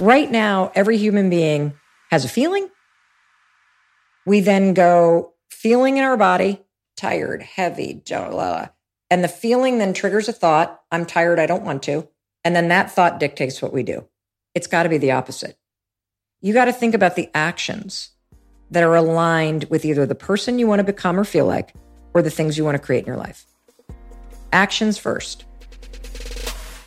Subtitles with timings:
[0.00, 1.72] Right now, every human being
[2.10, 2.68] has a feeling.
[4.26, 6.60] We then go feeling in our body,
[6.98, 8.68] tired, heavy, blah,
[9.10, 12.08] and the feeling then triggers a thought I'm tired, I don't want to.
[12.44, 14.06] And then that thought dictates what we do.
[14.54, 15.56] It's got to be the opposite.
[16.42, 18.10] You got to think about the actions
[18.70, 21.72] that are aligned with either the person you want to become or feel like
[22.12, 23.46] or the things you want to create in your life.
[24.52, 25.46] Actions first.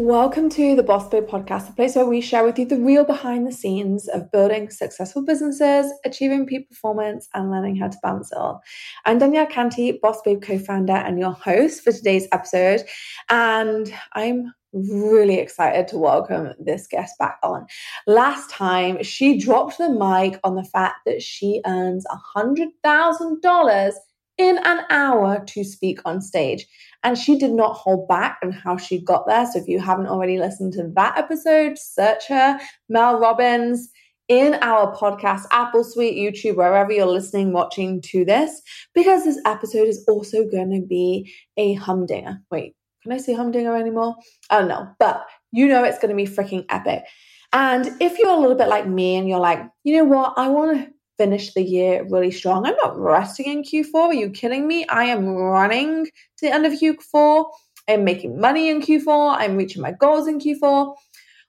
[0.00, 3.02] Welcome to the Boss Babe podcast, the place where we share with you the real
[3.02, 8.30] behind the scenes of building successful businesses, achieving peak performance, and learning how to balance
[8.30, 8.60] it all.
[9.06, 12.82] I'm Danielle Canty, Boss Babe co founder and your host for today's episode.
[13.30, 17.66] And I'm really excited to welcome this guest back on.
[18.06, 22.04] Last time, she dropped the mic on the fact that she earns
[22.36, 23.92] $100,000
[24.38, 26.66] in an hour to speak on stage.
[27.02, 29.46] And she did not hold back on how she got there.
[29.46, 33.90] So if you haven't already listened to that episode, search her, Mel Robbins,
[34.28, 38.60] in our podcast, Apple Suite, YouTube, wherever you're listening, watching to this,
[38.94, 42.40] because this episode is also going to be a humdinger.
[42.50, 44.16] Wait, can I say humdinger anymore?
[44.50, 47.04] Oh, I don't know, but you know it's going to be freaking epic.
[47.52, 50.48] And if you're a little bit like me and you're like, you know what, I
[50.48, 52.66] want to finish the year really strong.
[52.66, 53.94] I'm not resting in Q4.
[53.94, 54.86] Are you kidding me?
[54.88, 57.46] I am running to the end of Q4.
[57.88, 59.36] I'm making money in Q4.
[59.38, 60.94] I'm reaching my goals in Q4.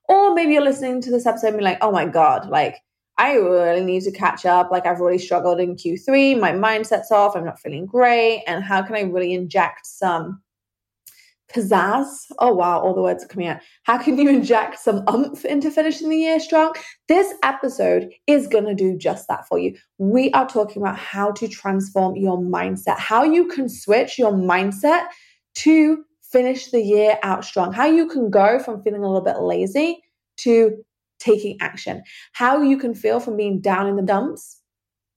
[0.10, 2.78] Or maybe you're listening to this episode and be like, oh my God, like
[3.18, 4.72] I really need to catch up.
[4.72, 6.40] Like I've really struggled in Q3.
[6.40, 7.36] My mindset's off.
[7.36, 8.44] I'm not feeling great.
[8.48, 10.42] And how can I really inject some
[11.54, 12.26] pizzazz.
[12.40, 13.62] Oh wow, all the words are coming out.
[13.84, 16.74] How can you inject some umph into finishing the year strong?
[17.08, 19.76] This episode is going to do just that for you.
[19.98, 25.08] We are talking about how to transform your mindset, how you can switch your mindset
[25.56, 29.40] to finish the year out strong, how you can go from feeling a little bit
[29.40, 30.02] lazy
[30.38, 30.78] to
[31.20, 32.04] taking action,
[32.34, 34.62] how you can feel from being down in the dumps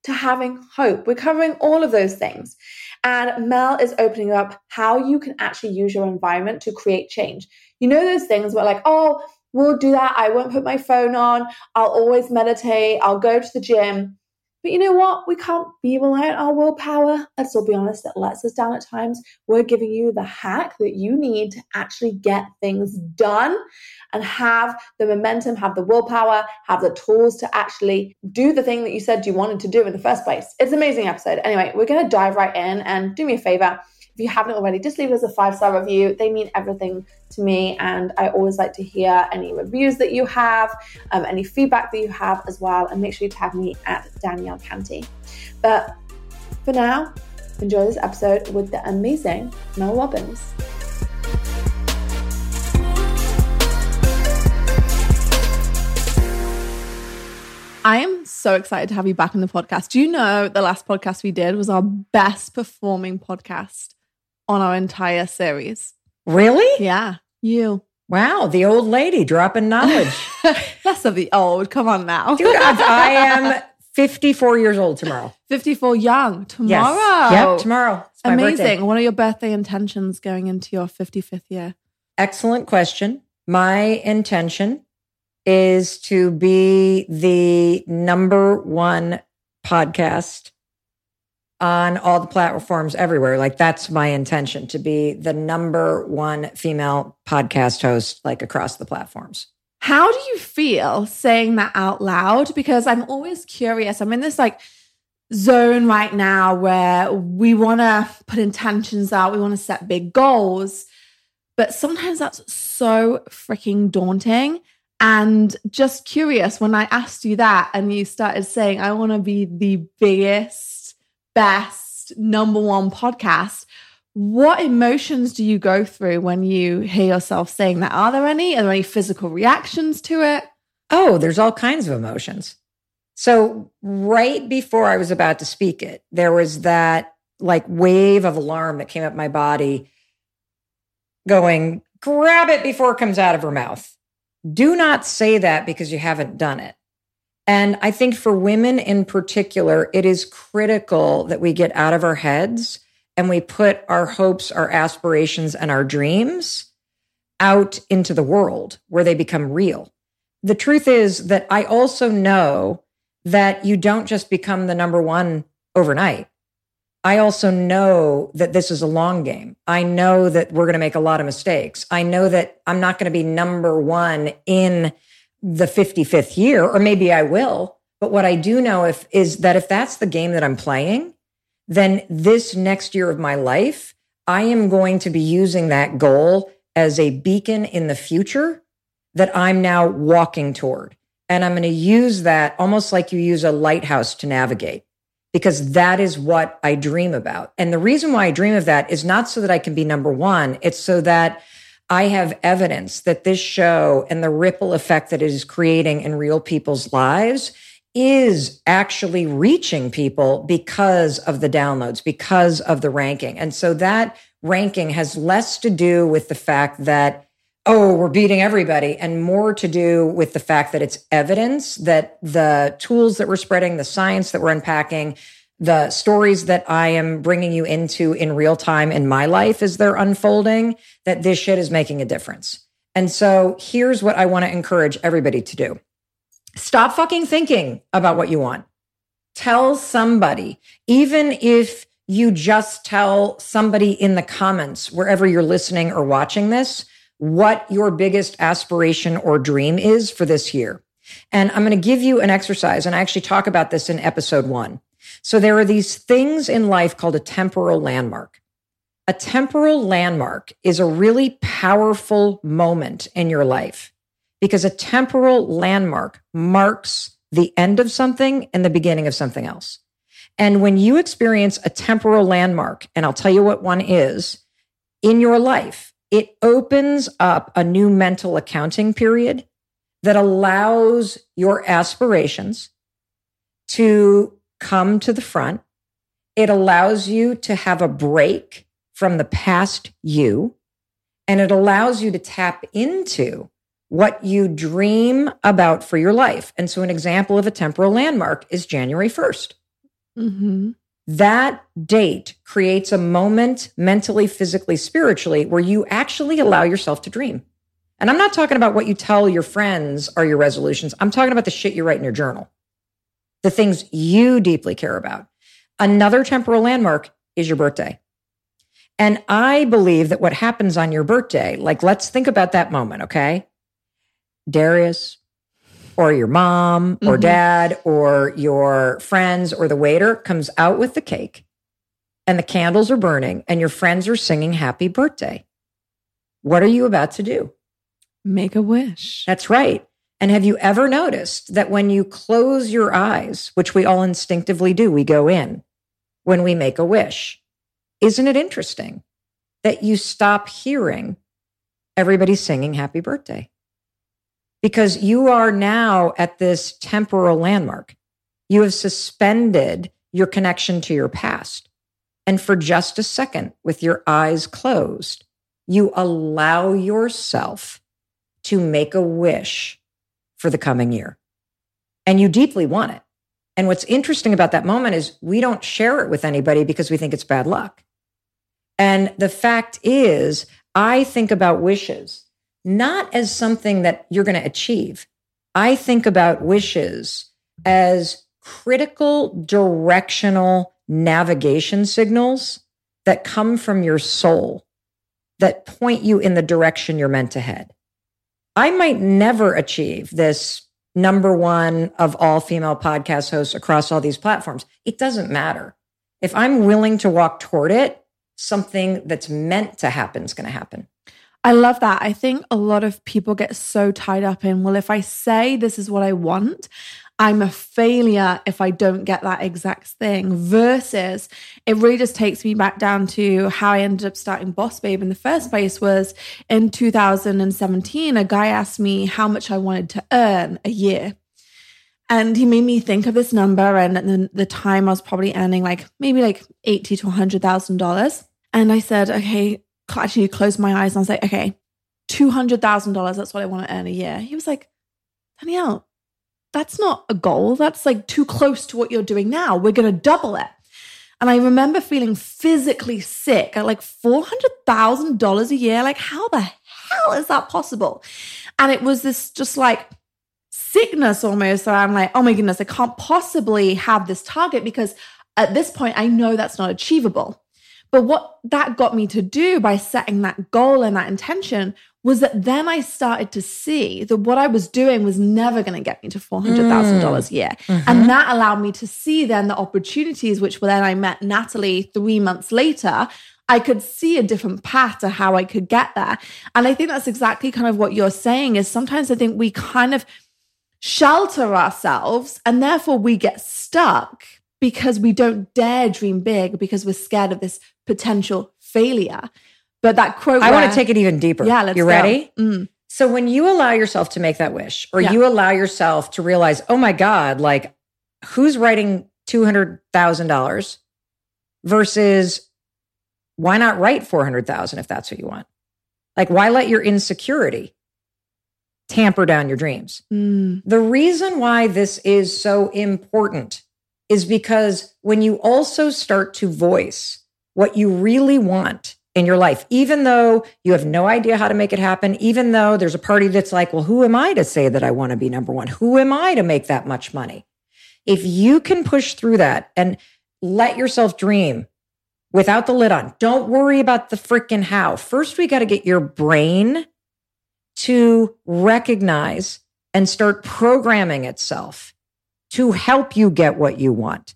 [0.05, 1.07] to having hope.
[1.07, 2.57] We're covering all of those things.
[3.05, 7.49] And Mel is opening up how you can actually use your environment to create change.
[7.81, 9.23] You know, those things where, like, oh,
[9.53, 10.15] we'll do that.
[10.17, 11.47] I won't put my phone on.
[11.75, 13.01] I'll always meditate.
[13.03, 14.19] I'll go to the gym.
[14.63, 15.25] But you know what?
[15.27, 17.27] We can't be reliant on our willpower.
[17.39, 19.23] Let's all be honest, it lets us down at times.
[19.47, 23.57] We're giving you the hack that you need to actually get things done
[24.13, 28.85] and have the momentum, have the willpower, have the tools to actually do the thing
[28.85, 30.55] that you said you wanted to do in the first place.
[30.59, 31.41] It's an amazing episode.
[31.45, 33.81] Anyway, we're going to dive right in and do me a favor
[34.15, 36.15] if you haven't already, just leave us a five star review.
[36.15, 37.77] They mean everything to me.
[37.79, 40.75] And I always like to hear any reviews that you have,
[41.13, 42.87] um, any feedback that you have as well.
[42.87, 45.05] And make sure you tag me at Danielle Canty.
[45.63, 45.95] But
[46.65, 47.15] for now,
[47.61, 50.53] enjoy this episode with the amazing Mel Robbins.
[57.83, 59.89] I am so excited to have you back on the podcast.
[59.89, 63.95] Do you know the last podcast we did was our best performing podcast
[64.51, 65.95] on our entire series.
[66.27, 66.85] Really?
[66.85, 67.17] Yeah.
[67.41, 67.83] You.
[68.09, 70.13] Wow, the old lady dropping knowledge.
[70.85, 71.71] That's of the old.
[71.71, 72.35] Come on now.
[72.35, 73.63] Dude, I, am
[73.93, 75.33] 54 years old tomorrow.
[75.49, 76.97] 54 young tomorrow.
[76.97, 77.33] Yes.
[77.33, 78.05] Yep, tomorrow.
[78.25, 78.57] Amazing.
[78.57, 78.83] Birthday.
[78.83, 81.77] What are your birthday intentions going into your 55th year?
[82.19, 83.23] Excellent question.
[83.47, 84.85] My intention
[85.47, 89.21] is to be the number one
[89.65, 90.51] podcast
[91.61, 93.39] on all the platforms everywhere.
[93.39, 98.87] Like that's my intention to be the number one female podcast host, like across the
[98.87, 99.47] platforms.
[99.81, 102.55] How do you feel saying that out loud?
[102.55, 104.01] Because I'm always curious.
[104.01, 104.61] I'm in this like
[105.33, 110.13] zone right now where we want to put intentions out, we want to set big
[110.13, 110.87] goals,
[111.57, 114.61] but sometimes that's so freaking daunting.
[115.03, 119.19] And just curious when I asked you that and you started saying, I want to
[119.19, 120.80] be the biggest
[121.35, 123.67] best number one podcast.
[124.13, 127.93] What emotions do you go through when you hear yourself saying that?
[127.93, 128.57] Are there any?
[128.57, 130.45] Are there any physical reactions to it?
[130.91, 132.57] Oh, there's all kinds of emotions.
[133.15, 138.37] So, right before I was about to speak it, there was that like wave of
[138.37, 139.91] alarm that came up my body
[141.29, 143.97] going, grab it before it comes out of her mouth.
[144.51, 146.75] Do not say that because you haven't done it.
[147.51, 152.05] And I think for women in particular, it is critical that we get out of
[152.05, 152.79] our heads
[153.17, 156.67] and we put our hopes, our aspirations, and our dreams
[157.41, 159.93] out into the world where they become real.
[160.45, 162.85] The truth is that I also know
[163.25, 165.45] that you don't just become the number one
[165.75, 166.29] overnight.
[167.03, 169.57] I also know that this is a long game.
[169.67, 171.85] I know that we're going to make a lot of mistakes.
[171.91, 174.93] I know that I'm not going to be number one in
[175.43, 177.77] the 55th year, or maybe I will.
[178.01, 181.15] But what I do know if, is that if that's the game that I'm playing,
[181.69, 183.95] then this next year of my life,
[184.27, 188.63] I am going to be using that goal as a beacon in the future
[189.15, 190.97] that I'm now walking toward.
[191.29, 194.85] And I'm going to use that almost like you use a lighthouse to navigate
[195.33, 197.53] because that is what I dream about.
[197.57, 199.85] And the reason why I dream of that is not so that I can be
[199.85, 200.59] number one.
[200.61, 201.43] It's so that
[201.91, 206.15] I have evidence that this show and the ripple effect that it is creating in
[206.15, 207.53] real people's lives
[207.95, 213.37] is actually reaching people because of the downloads, because of the ranking.
[213.37, 217.29] And so that ranking has less to do with the fact that,
[217.67, 222.19] oh, we're beating everybody, and more to do with the fact that it's evidence that
[222.23, 225.17] the tools that we're spreading, the science that we're unpacking,
[225.61, 229.77] the stories that I am bringing you into in real time in my life as
[229.77, 230.75] they're unfolding,
[231.05, 232.67] that this shit is making a difference.
[232.95, 235.81] And so here's what I want to encourage everybody to do
[236.57, 238.65] stop fucking thinking about what you want.
[239.35, 246.05] Tell somebody, even if you just tell somebody in the comments, wherever you're listening or
[246.05, 246.85] watching this,
[247.19, 250.83] what your biggest aspiration or dream is for this year.
[251.31, 254.01] And I'm going to give you an exercise, and I actually talk about this in
[254.01, 254.81] episode one.
[255.23, 258.41] So there are these things in life called a temporal landmark.
[259.07, 263.93] A temporal landmark is a really powerful moment in your life
[264.41, 269.81] because a temporal landmark marks the end of something and the beginning of something else.
[270.39, 274.39] And when you experience a temporal landmark, and I'll tell you what one is
[275.03, 279.47] in your life, it opens up a new mental accounting period
[280.03, 282.71] that allows your aspirations
[283.69, 285.63] to come to the front.
[286.37, 290.55] It allows you to have a break from the past you,
[291.27, 293.51] and it allows you to tap into
[293.89, 296.53] what you dream about for your life.
[296.57, 299.55] And so, an example of a temporal landmark is January 1st.
[300.19, 300.71] Mm-hmm.
[301.07, 307.43] That date creates a moment mentally, physically, spiritually where you actually allow yourself to dream.
[307.99, 310.95] And I'm not talking about what you tell your friends are your resolutions.
[311.01, 312.49] I'm talking about the shit you write in your journal,
[313.43, 315.27] the things you deeply care about.
[315.79, 317.99] Another temporal landmark is your birthday.
[318.99, 323.03] And I believe that what happens on your birthday, like let's think about that moment,
[323.05, 323.47] okay?
[324.49, 325.17] Darius
[325.97, 327.21] or your mom or mm-hmm.
[327.21, 331.45] dad or your friends or the waiter comes out with the cake
[332.27, 335.47] and the candles are burning and your friends are singing happy birthday.
[336.43, 337.53] What are you about to do?
[338.25, 339.25] Make a wish.
[339.27, 339.87] That's right.
[340.21, 344.75] And have you ever noticed that when you close your eyes, which we all instinctively
[344.75, 345.63] do, we go in
[346.25, 347.41] when we make a wish?
[348.01, 349.03] Isn't it interesting
[349.65, 351.17] that you stop hearing
[351.97, 353.51] everybody singing happy birthday?
[354.63, 357.97] because you are now at this temporal landmark.
[358.49, 361.69] You have suspended your connection to your past.
[362.27, 365.25] And for just a second, with your eyes closed,
[365.67, 367.81] you allow yourself
[368.45, 369.80] to make a wish
[370.41, 371.19] for the coming year.
[372.07, 373.03] And you deeply want it.
[373.59, 376.97] And what's interesting about that moment is we don't share it with anybody because we
[376.97, 377.85] think it's bad luck.
[378.79, 382.25] And the fact is, I think about wishes
[382.65, 385.07] not as something that you're going to achieve.
[385.55, 387.31] I think about wishes
[387.67, 392.61] as critical directional navigation signals
[393.05, 394.67] that come from your soul
[395.39, 397.73] that point you in the direction you're meant to head.
[398.57, 400.63] I might never achieve this
[400.95, 404.67] number one of all female podcast hosts across all these platforms.
[404.85, 405.77] It doesn't matter.
[406.21, 408.05] If I'm willing to walk toward it,
[408.37, 410.89] something that's meant to happen is going to happen.
[411.43, 412.03] I love that.
[412.03, 415.57] I think a lot of people get so tied up in, well, if I say
[415.57, 416.69] this is what I want,
[417.21, 420.35] I'm a failure if I don't get that exact thing.
[420.35, 421.29] Versus
[421.67, 425.03] it really just takes me back down to how I ended up starting Boss Babe
[425.03, 426.15] in the first place was
[426.49, 431.15] in 2017, a guy asked me how much I wanted to earn a year.
[432.09, 435.35] And he made me think of this number and the, the time I was probably
[435.35, 438.25] earning like maybe like eighty to hundred thousand dollars.
[438.55, 439.63] And I said, okay,
[439.95, 441.59] actually closed my eyes and I was like, okay,
[442.09, 444.21] $200,000, that's what I want to earn a year.
[444.21, 444.71] He was like,
[445.39, 445.87] Danielle,
[446.53, 447.57] that's not a goal.
[447.57, 449.57] That's like too close to what you're doing now.
[449.57, 450.47] We're going to double it.
[451.21, 455.83] And I remember feeling physically sick at like $400,000 a year.
[455.83, 458.03] Like, how the hell is that possible?
[458.59, 459.91] And it was this just like
[460.51, 461.65] sickness almost.
[461.65, 464.95] So I'm like, oh my goodness, I can't possibly have this target because
[465.37, 467.43] at this point, I know that's not achievable.
[467.91, 472.21] But what that got me to do by setting that goal and that intention was
[472.21, 475.85] that then I started to see that what I was doing was never going to
[475.85, 477.51] get me to $400,000 a year.
[477.67, 477.89] Mm-hmm.
[477.89, 481.91] And that allowed me to see then the opportunities, which were then I met Natalie
[481.93, 483.09] three months later.
[483.51, 486.17] I could see a different path to how I could get there.
[486.55, 489.51] And I think that's exactly kind of what you're saying is sometimes I think we
[489.51, 490.07] kind of
[490.79, 494.25] shelter ourselves and therefore we get stuck
[494.61, 499.31] because we don't dare dream big because we're scared of this potential failure.
[499.83, 501.45] But that quote, I want to take it even deeper.
[501.45, 502.31] Yeah, let's You ready?
[502.39, 502.69] Mm.
[502.89, 505.13] So when you allow yourself to make that wish, or Yeah.
[505.13, 507.75] you allow yourself to realize, oh my God, like
[508.27, 510.79] who's writing two hundred thousand dollars
[511.65, 512.51] versus
[513.37, 515.47] why not write four hundred thousand if that's what you want?
[516.17, 517.75] Like why let your insecurity
[518.89, 520.03] tamper down your dreams?
[520.13, 520.63] Mm.
[520.67, 523.63] The reason why this is so important
[524.09, 529.67] is because when you also start to voice what you really want in your life,
[529.71, 532.99] even though you have no idea how to make it happen, even though there's a
[532.99, 535.53] party that's like, well, who am I to say that I want to be number
[535.53, 535.69] one?
[535.69, 537.47] Who am I to make that much money?
[538.07, 539.99] If you can push through that and
[540.43, 541.67] let yourself dream
[542.33, 544.97] without the lid on, don't worry about the freaking how.
[544.97, 546.87] First, we got to get your brain
[547.77, 549.61] to recognize
[549.93, 551.95] and start programming itself
[552.51, 554.35] to help you get what you want.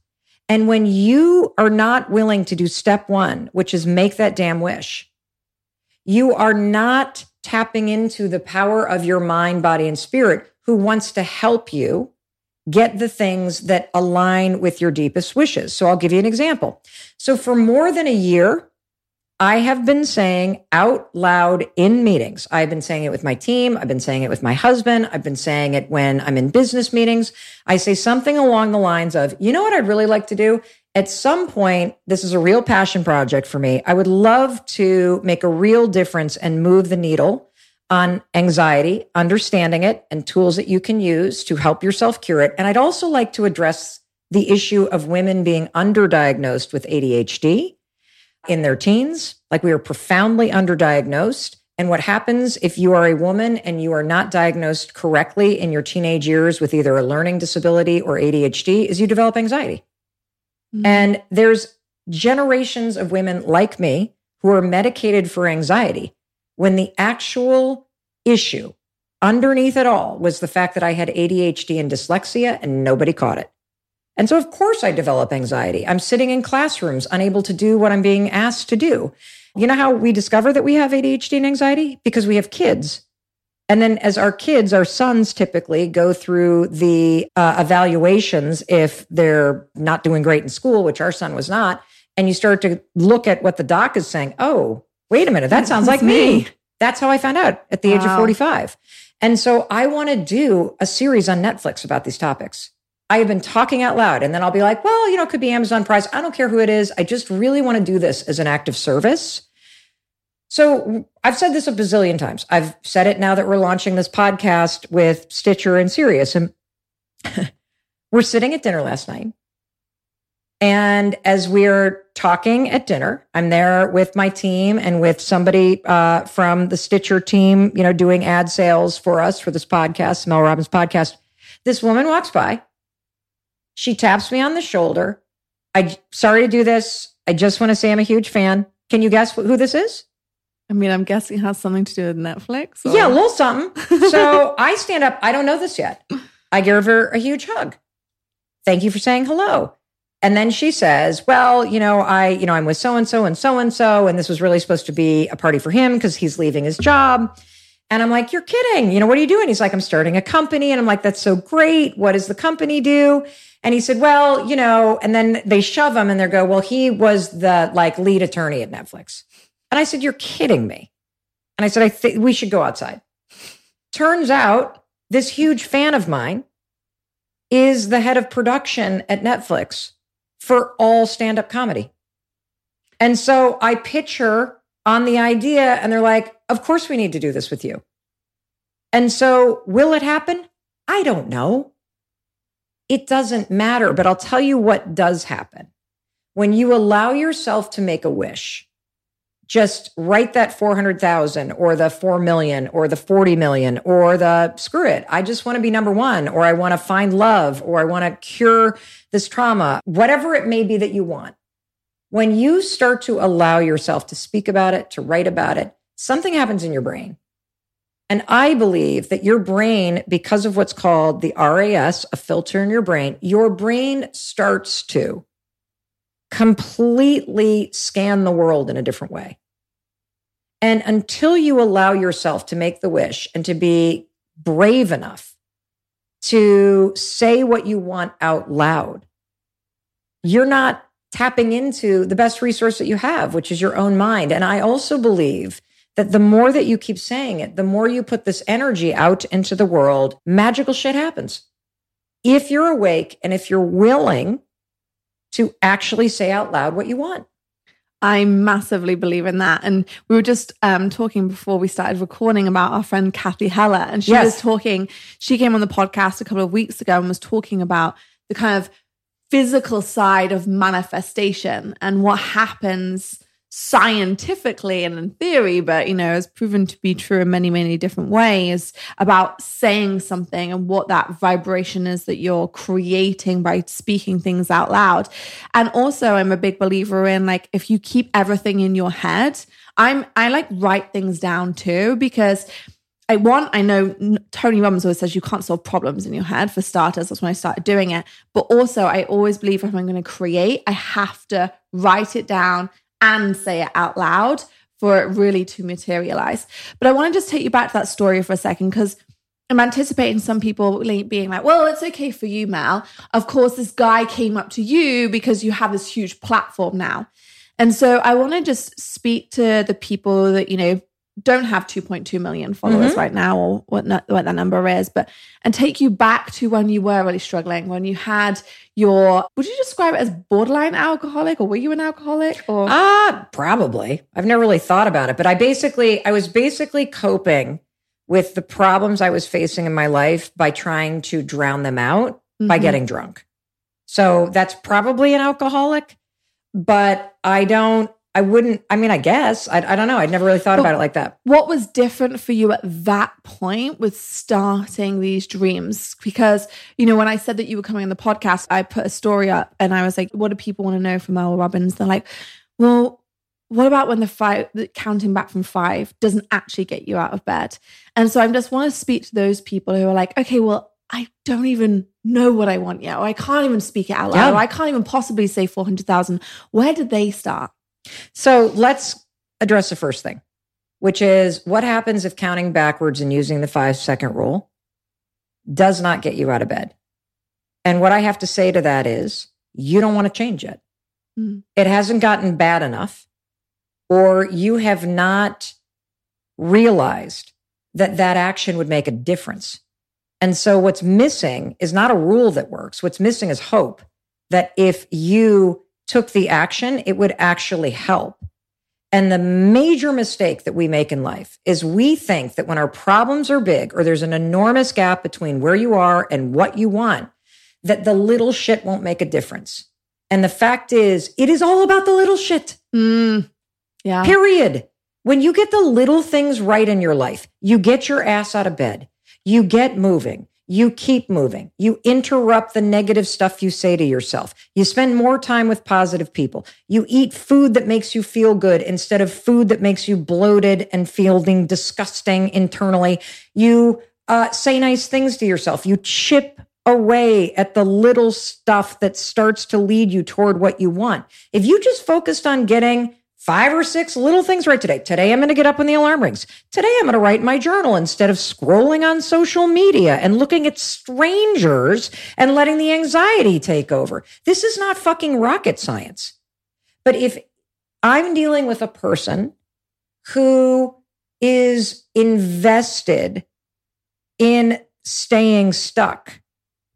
[0.49, 4.61] And when you are not willing to do step one, which is make that damn
[4.61, 5.11] wish,
[6.05, 11.13] you are not tapping into the power of your mind, body, and spirit who wants
[11.13, 12.11] to help you
[12.71, 15.75] get the things that align with your deepest wishes.
[15.75, 16.83] So I'll give you an example.
[17.19, 18.71] So for more than a year,
[19.41, 22.47] I have been saying out loud in meetings.
[22.53, 23.77] I've been saying it with my team.
[23.77, 25.09] I've been saying it with my husband.
[25.11, 27.33] I've been saying it when I'm in business meetings.
[27.67, 30.63] I say something along the lines of, you know what I'd really like to do?
[30.95, 33.83] At some point, this is a real passion project for me.
[33.85, 37.51] I would love to make a real difference and move the needle
[37.91, 42.55] on anxiety, understanding it, and tools that you can use to help yourself cure it.
[42.57, 43.99] And I'd also like to address
[44.31, 47.74] the issue of women being underdiagnosed with ADHD
[48.49, 49.37] in their teens.
[49.51, 51.57] Like we are profoundly underdiagnosed.
[51.77, 55.73] And what happens if you are a woman and you are not diagnosed correctly in
[55.73, 59.83] your teenage years with either a learning disability or ADHD is you develop anxiety.
[60.75, 60.87] Mm-hmm.
[60.87, 61.77] And there's
[62.09, 66.15] generations of women like me who are medicated for anxiety
[66.57, 67.89] when the actual
[68.25, 68.73] issue
[69.23, 73.39] underneath it all was the fact that I had ADHD and dyslexia and nobody caught
[73.39, 73.51] it.
[74.17, 75.87] And so, of course, I develop anxiety.
[75.87, 79.13] I'm sitting in classrooms, unable to do what I'm being asked to do.
[79.57, 82.01] You know how we discover that we have ADHD and anxiety?
[82.05, 83.05] Because we have kids.
[83.69, 89.67] And then, as our kids, our sons typically go through the uh, evaluations if they're
[89.75, 91.83] not doing great in school, which our son was not.
[92.17, 94.35] And you start to look at what the doc is saying.
[94.39, 95.51] Oh, wait a minute.
[95.51, 96.47] That sounds like me.
[96.79, 98.77] That's how I found out at the age of 45.
[99.21, 102.71] And so I want to do a series on Netflix about these topics.
[103.11, 105.29] I have been talking out loud and then I'll be like, well, you know, it
[105.29, 106.03] could be Amazon Prime.
[106.13, 106.93] I don't care who it is.
[106.97, 109.43] I just really want to do this as an act of service.
[110.49, 112.47] So I've said this a bazillion times.
[112.49, 116.35] I've said it now that we're launching this podcast with Stitcher and Sirius.
[116.35, 116.55] And
[118.13, 119.33] we're sitting at dinner last night.
[120.61, 126.25] And as we're talking at dinner, I'm there with my team and with somebody uh,
[126.25, 130.41] from the Stitcher team, you know, doing ad sales for us for this podcast, Mel
[130.41, 131.17] Robbins podcast.
[131.65, 132.63] This woman walks by.
[133.75, 135.21] She taps me on the shoulder.
[135.75, 137.15] I sorry to do this.
[137.27, 138.67] I just want to say I'm a huge fan.
[138.91, 140.05] Can you guess who this is?
[140.71, 142.85] I mean, I'm guessing it has something to do with Netflix.
[142.87, 143.71] or- Yeah, a little something.
[144.11, 145.19] So I stand up.
[145.23, 146.09] I don't know this yet.
[146.53, 147.77] I give her a huge hug.
[148.65, 149.75] Thank you for saying hello.
[150.23, 153.27] And then she says, "Well, you know, I, you know, I'm with so and so
[153.27, 155.95] and so and so, and this was really supposed to be a party for him
[155.95, 157.39] because he's leaving his job."
[157.91, 158.91] And I'm like, "You're kidding?
[158.91, 161.03] You know, what are you doing?" He's like, "I'm starting a company." And I'm like,
[161.03, 161.99] "That's so great.
[161.99, 163.27] What does the company do?"
[163.65, 166.61] And he said, "Well, you know," and then they shove him and they go, "Well,
[166.61, 169.25] he was the like lead attorney at Netflix."
[169.73, 170.93] And I said, "You're kidding me."
[171.59, 173.01] And I said, I think we should go outside.
[173.93, 176.45] Turns out this huge fan of mine
[177.51, 179.93] is the head of production at Netflix
[180.41, 181.93] for all stand up comedy.
[182.99, 187.13] And so I pitch her on the idea, and they're like, Of course, we need
[187.13, 187.83] to do this with you.
[188.93, 190.47] And so, will it happen?
[190.87, 191.73] I don't know.
[192.89, 195.69] It doesn't matter, but I'll tell you what does happen.
[196.35, 198.69] when you allow yourself to make a wish,
[199.47, 204.89] just write that 400,000 or the 4 million or the 40 million or the screw
[204.89, 205.05] it.
[205.09, 207.85] I just want to be number one or I want to find love or I
[207.85, 208.79] want to cure
[209.13, 211.37] this trauma, whatever it may be that you want.
[212.11, 216.33] When you start to allow yourself to speak about it, to write about it, something
[216.35, 217.17] happens in your brain.
[218.11, 222.71] And I believe that your brain, because of what's called the RAS, a filter in
[222.71, 225.25] your brain, your brain starts to
[226.31, 229.39] completely scan the world in a different way.
[230.61, 235.35] And until you allow yourself to make the wish and to be brave enough
[236.23, 239.07] to say what you want out loud,
[240.23, 244.33] you're not tapping into the best resource that you have, which is your own mind.
[244.33, 245.61] And I also believe
[245.97, 249.25] that the more that you keep saying it, the more you put this energy out
[249.27, 251.43] into the world, magical shit happens.
[252.25, 254.41] If you're awake and if you're willing
[255.35, 257.27] to actually say out loud what you want.
[258.01, 259.63] I massively believe in that.
[259.65, 263.79] And we were just um, talking before we started recording about our friend Cathy Heller.
[263.79, 264.27] And she yes.
[264.27, 267.63] was talking, she came on the podcast a couple of weeks ago and was talking
[267.63, 267.97] about
[268.29, 268.71] the kind of
[269.31, 273.24] physical side of manifestation and what happens
[273.57, 277.77] scientifically and in theory, but you know, has proven to be true in many, many
[277.77, 284.19] different ways about saying something and what that vibration is that you're creating by speaking
[284.19, 285.09] things out loud.
[285.55, 289.39] And also, I'm a big believer in like, if you keep everything in your head,
[289.77, 292.51] I'm, I like write things down too, because
[293.09, 293.95] I want, I know
[294.33, 297.09] Tony Robbins always says you can't solve problems in your head for starters.
[297.09, 298.05] That's when I started doing it.
[298.33, 302.27] But also, I always believe if I'm going to create, I have to write it
[302.27, 302.69] down
[303.01, 304.43] and say it out loud
[304.79, 306.47] for it really to materialize.
[306.79, 308.97] But I want to just take you back to that story for a second because
[309.51, 312.87] I'm anticipating some people being like, well, it's okay for you, Mel.
[313.13, 317.09] Of course, this guy came up to you because you have this huge platform now.
[317.59, 320.81] And so I want to just speak to the people that, you know,
[321.23, 322.99] don't have 2.2 million followers mm-hmm.
[322.99, 325.09] right now or what, not, what that number is, but
[325.43, 328.41] and take you back to when you were really struggling, when you had
[328.75, 332.67] your, would you describe it as borderline alcoholic or were you an alcoholic or?
[332.69, 334.03] Ah, uh, probably.
[334.15, 337.61] I've never really thought about it, but I basically, I was basically coping
[338.09, 342.15] with the problems I was facing in my life by trying to drown them out
[342.15, 342.49] mm-hmm.
[342.49, 343.25] by getting drunk.
[343.87, 345.97] So that's probably an alcoholic,
[346.53, 349.99] but I don't I wouldn't, I mean, I guess, I, I don't know.
[349.99, 351.19] I'd never really thought but about it like that.
[351.25, 355.97] What was different for you at that point with starting these dreams?
[356.03, 356.47] Because,
[356.79, 358.91] you know, when I said that you were coming on the podcast, I put a
[358.91, 361.75] story up and I was like, what do people want to know from Mel Robbins?
[361.75, 362.07] They're like,
[362.57, 363.03] well,
[363.49, 367.13] what about when the five, the counting back from five doesn't actually get you out
[367.13, 367.59] of bed?
[367.97, 370.73] And so I just want to speak to those people who are like, okay, well,
[370.91, 374.13] I don't even know what I want yet, or I can't even speak it out
[374.13, 374.33] loud, yeah.
[374.33, 376.23] or I can't even possibly say 400,000.
[376.53, 377.51] Where did they start?
[378.13, 379.05] So let's
[379.41, 380.21] address the first thing,
[380.79, 384.51] which is what happens if counting backwards and using the five second rule
[385.53, 386.75] does not get you out of bed?
[387.65, 390.61] And what I have to say to that is you don't want to change it.
[391.19, 391.41] Mm-hmm.
[391.57, 393.07] It hasn't gotten bad enough,
[393.89, 395.55] or you have not
[396.37, 397.33] realized
[397.75, 399.61] that that action would make a difference.
[400.21, 402.83] And so what's missing is not a rule that works.
[402.83, 403.83] What's missing is hope
[404.31, 408.17] that if you took the action, it would actually help.
[408.93, 412.69] And the major mistake that we make in life is we think that when our
[412.69, 416.69] problems are big or there's an enormous gap between where you are and what you
[416.69, 417.11] want,
[417.65, 419.69] that the little shit won't make a difference.
[420.11, 422.57] And the fact is, it is all about the little shit.
[422.73, 423.31] Mm,
[423.83, 424.05] yeah.
[424.05, 424.69] Period.
[425.03, 428.47] When you get the little things right in your life, you get your ass out
[428.47, 428.89] of bed,
[429.25, 431.51] you get moving, you keep moving.
[431.59, 434.35] You interrupt the negative stuff you say to yourself.
[434.55, 436.47] You spend more time with positive people.
[436.69, 440.69] You eat food that makes you feel good instead of food that makes you bloated
[440.73, 443.01] and feeling disgusting internally.
[443.35, 445.65] You uh, say nice things to yourself.
[445.65, 450.71] You chip away at the little stuff that starts to lead you toward what you
[450.71, 451.05] want.
[451.33, 452.95] If you just focused on getting
[453.25, 454.79] five or six little things right today.
[454.79, 456.27] Today, I'm going to get up when the alarm rings.
[456.53, 460.47] Today, I'm going to write my journal instead of scrolling on social media and looking
[460.47, 464.05] at strangers and letting the anxiety take over.
[464.27, 466.15] This is not fucking rocket science.
[466.85, 467.17] But if
[467.83, 469.33] I'm dealing with a person
[470.09, 470.77] who
[471.23, 473.25] is invested
[474.19, 476.21] in staying stuck,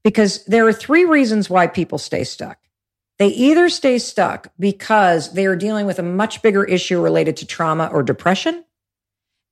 [0.02, 2.58] because there are three reasons why people stay stuck.
[3.18, 7.46] They either stay stuck because they are dealing with a much bigger issue related to
[7.46, 8.64] trauma or depression.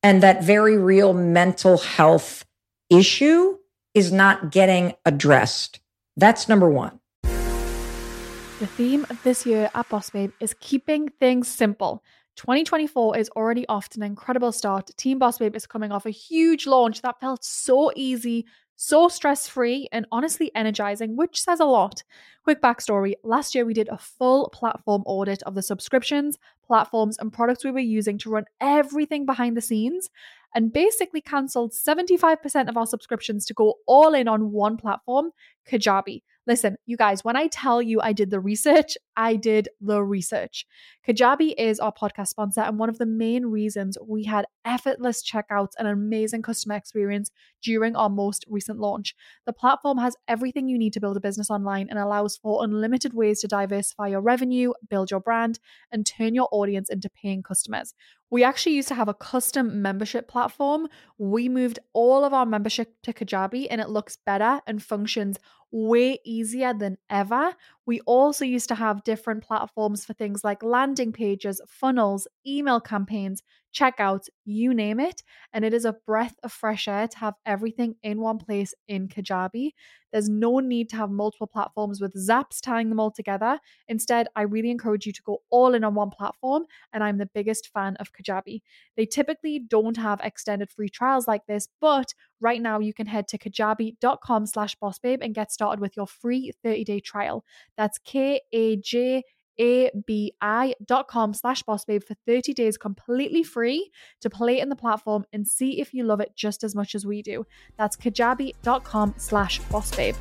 [0.04, 2.44] And that very real mental health
[2.90, 3.58] issue
[3.92, 5.80] is not getting addressed.
[6.16, 7.00] That's number one.
[7.24, 12.04] The theme of this year at Boss Babe is keeping things simple.
[12.36, 14.90] 2024 is already off to an incredible start.
[14.96, 18.46] Team Boss Babe is coming off a huge launch that felt so easy,
[18.76, 22.02] so stress free, and honestly energizing, which says a lot.
[22.44, 27.32] Quick backstory last year, we did a full platform audit of the subscriptions, platforms, and
[27.32, 30.10] products we were using to run everything behind the scenes
[30.54, 35.30] and basically cancelled 75% of our subscriptions to go all in on one platform,
[35.68, 36.22] Kajabi.
[36.46, 40.64] Listen, you guys, when I tell you I did the research, I did the research.
[41.06, 45.72] Kajabi is our podcast sponsor and one of the main reasons we had effortless checkouts
[45.76, 47.32] and amazing customer experience
[47.62, 49.14] during our most recent launch.
[49.44, 53.12] The platform has everything you need to build a business online and allows for unlimited
[53.12, 55.58] ways to diversify your revenue, build your brand,
[55.90, 57.92] and turn your audience into paying customers.
[58.30, 60.88] We actually used to have a custom membership platform.
[61.16, 65.38] We moved all of our membership to Kajabi and it looks better and functions
[65.70, 67.54] way easier than ever.
[67.86, 73.42] We also used to have different platforms for things like landing pages, funnels, email campaigns,
[73.76, 75.22] checkouts, you name it.
[75.52, 79.08] And it is a breath of fresh air to have everything in one place in
[79.08, 79.72] Kajabi.
[80.12, 83.58] There's no need to have multiple platforms with zaps tying them all together.
[83.88, 87.28] Instead, I really encourage you to go all in on one platform, and I'm the
[87.34, 88.62] biggest fan of Kajabi.
[88.96, 93.28] They typically don't have extended free trials like this, but right now you can head
[93.28, 97.44] to kajabi.com slash bossbabe and get started with your free 30-day trial.
[97.76, 99.22] That's K-A-J
[99.60, 103.90] abi.com slash bossbabe for 30 days completely free
[104.20, 107.06] to play in the platform and see if you love it just as much as
[107.06, 107.46] we do.
[107.76, 110.16] That's kajabi.com slash bossbabe.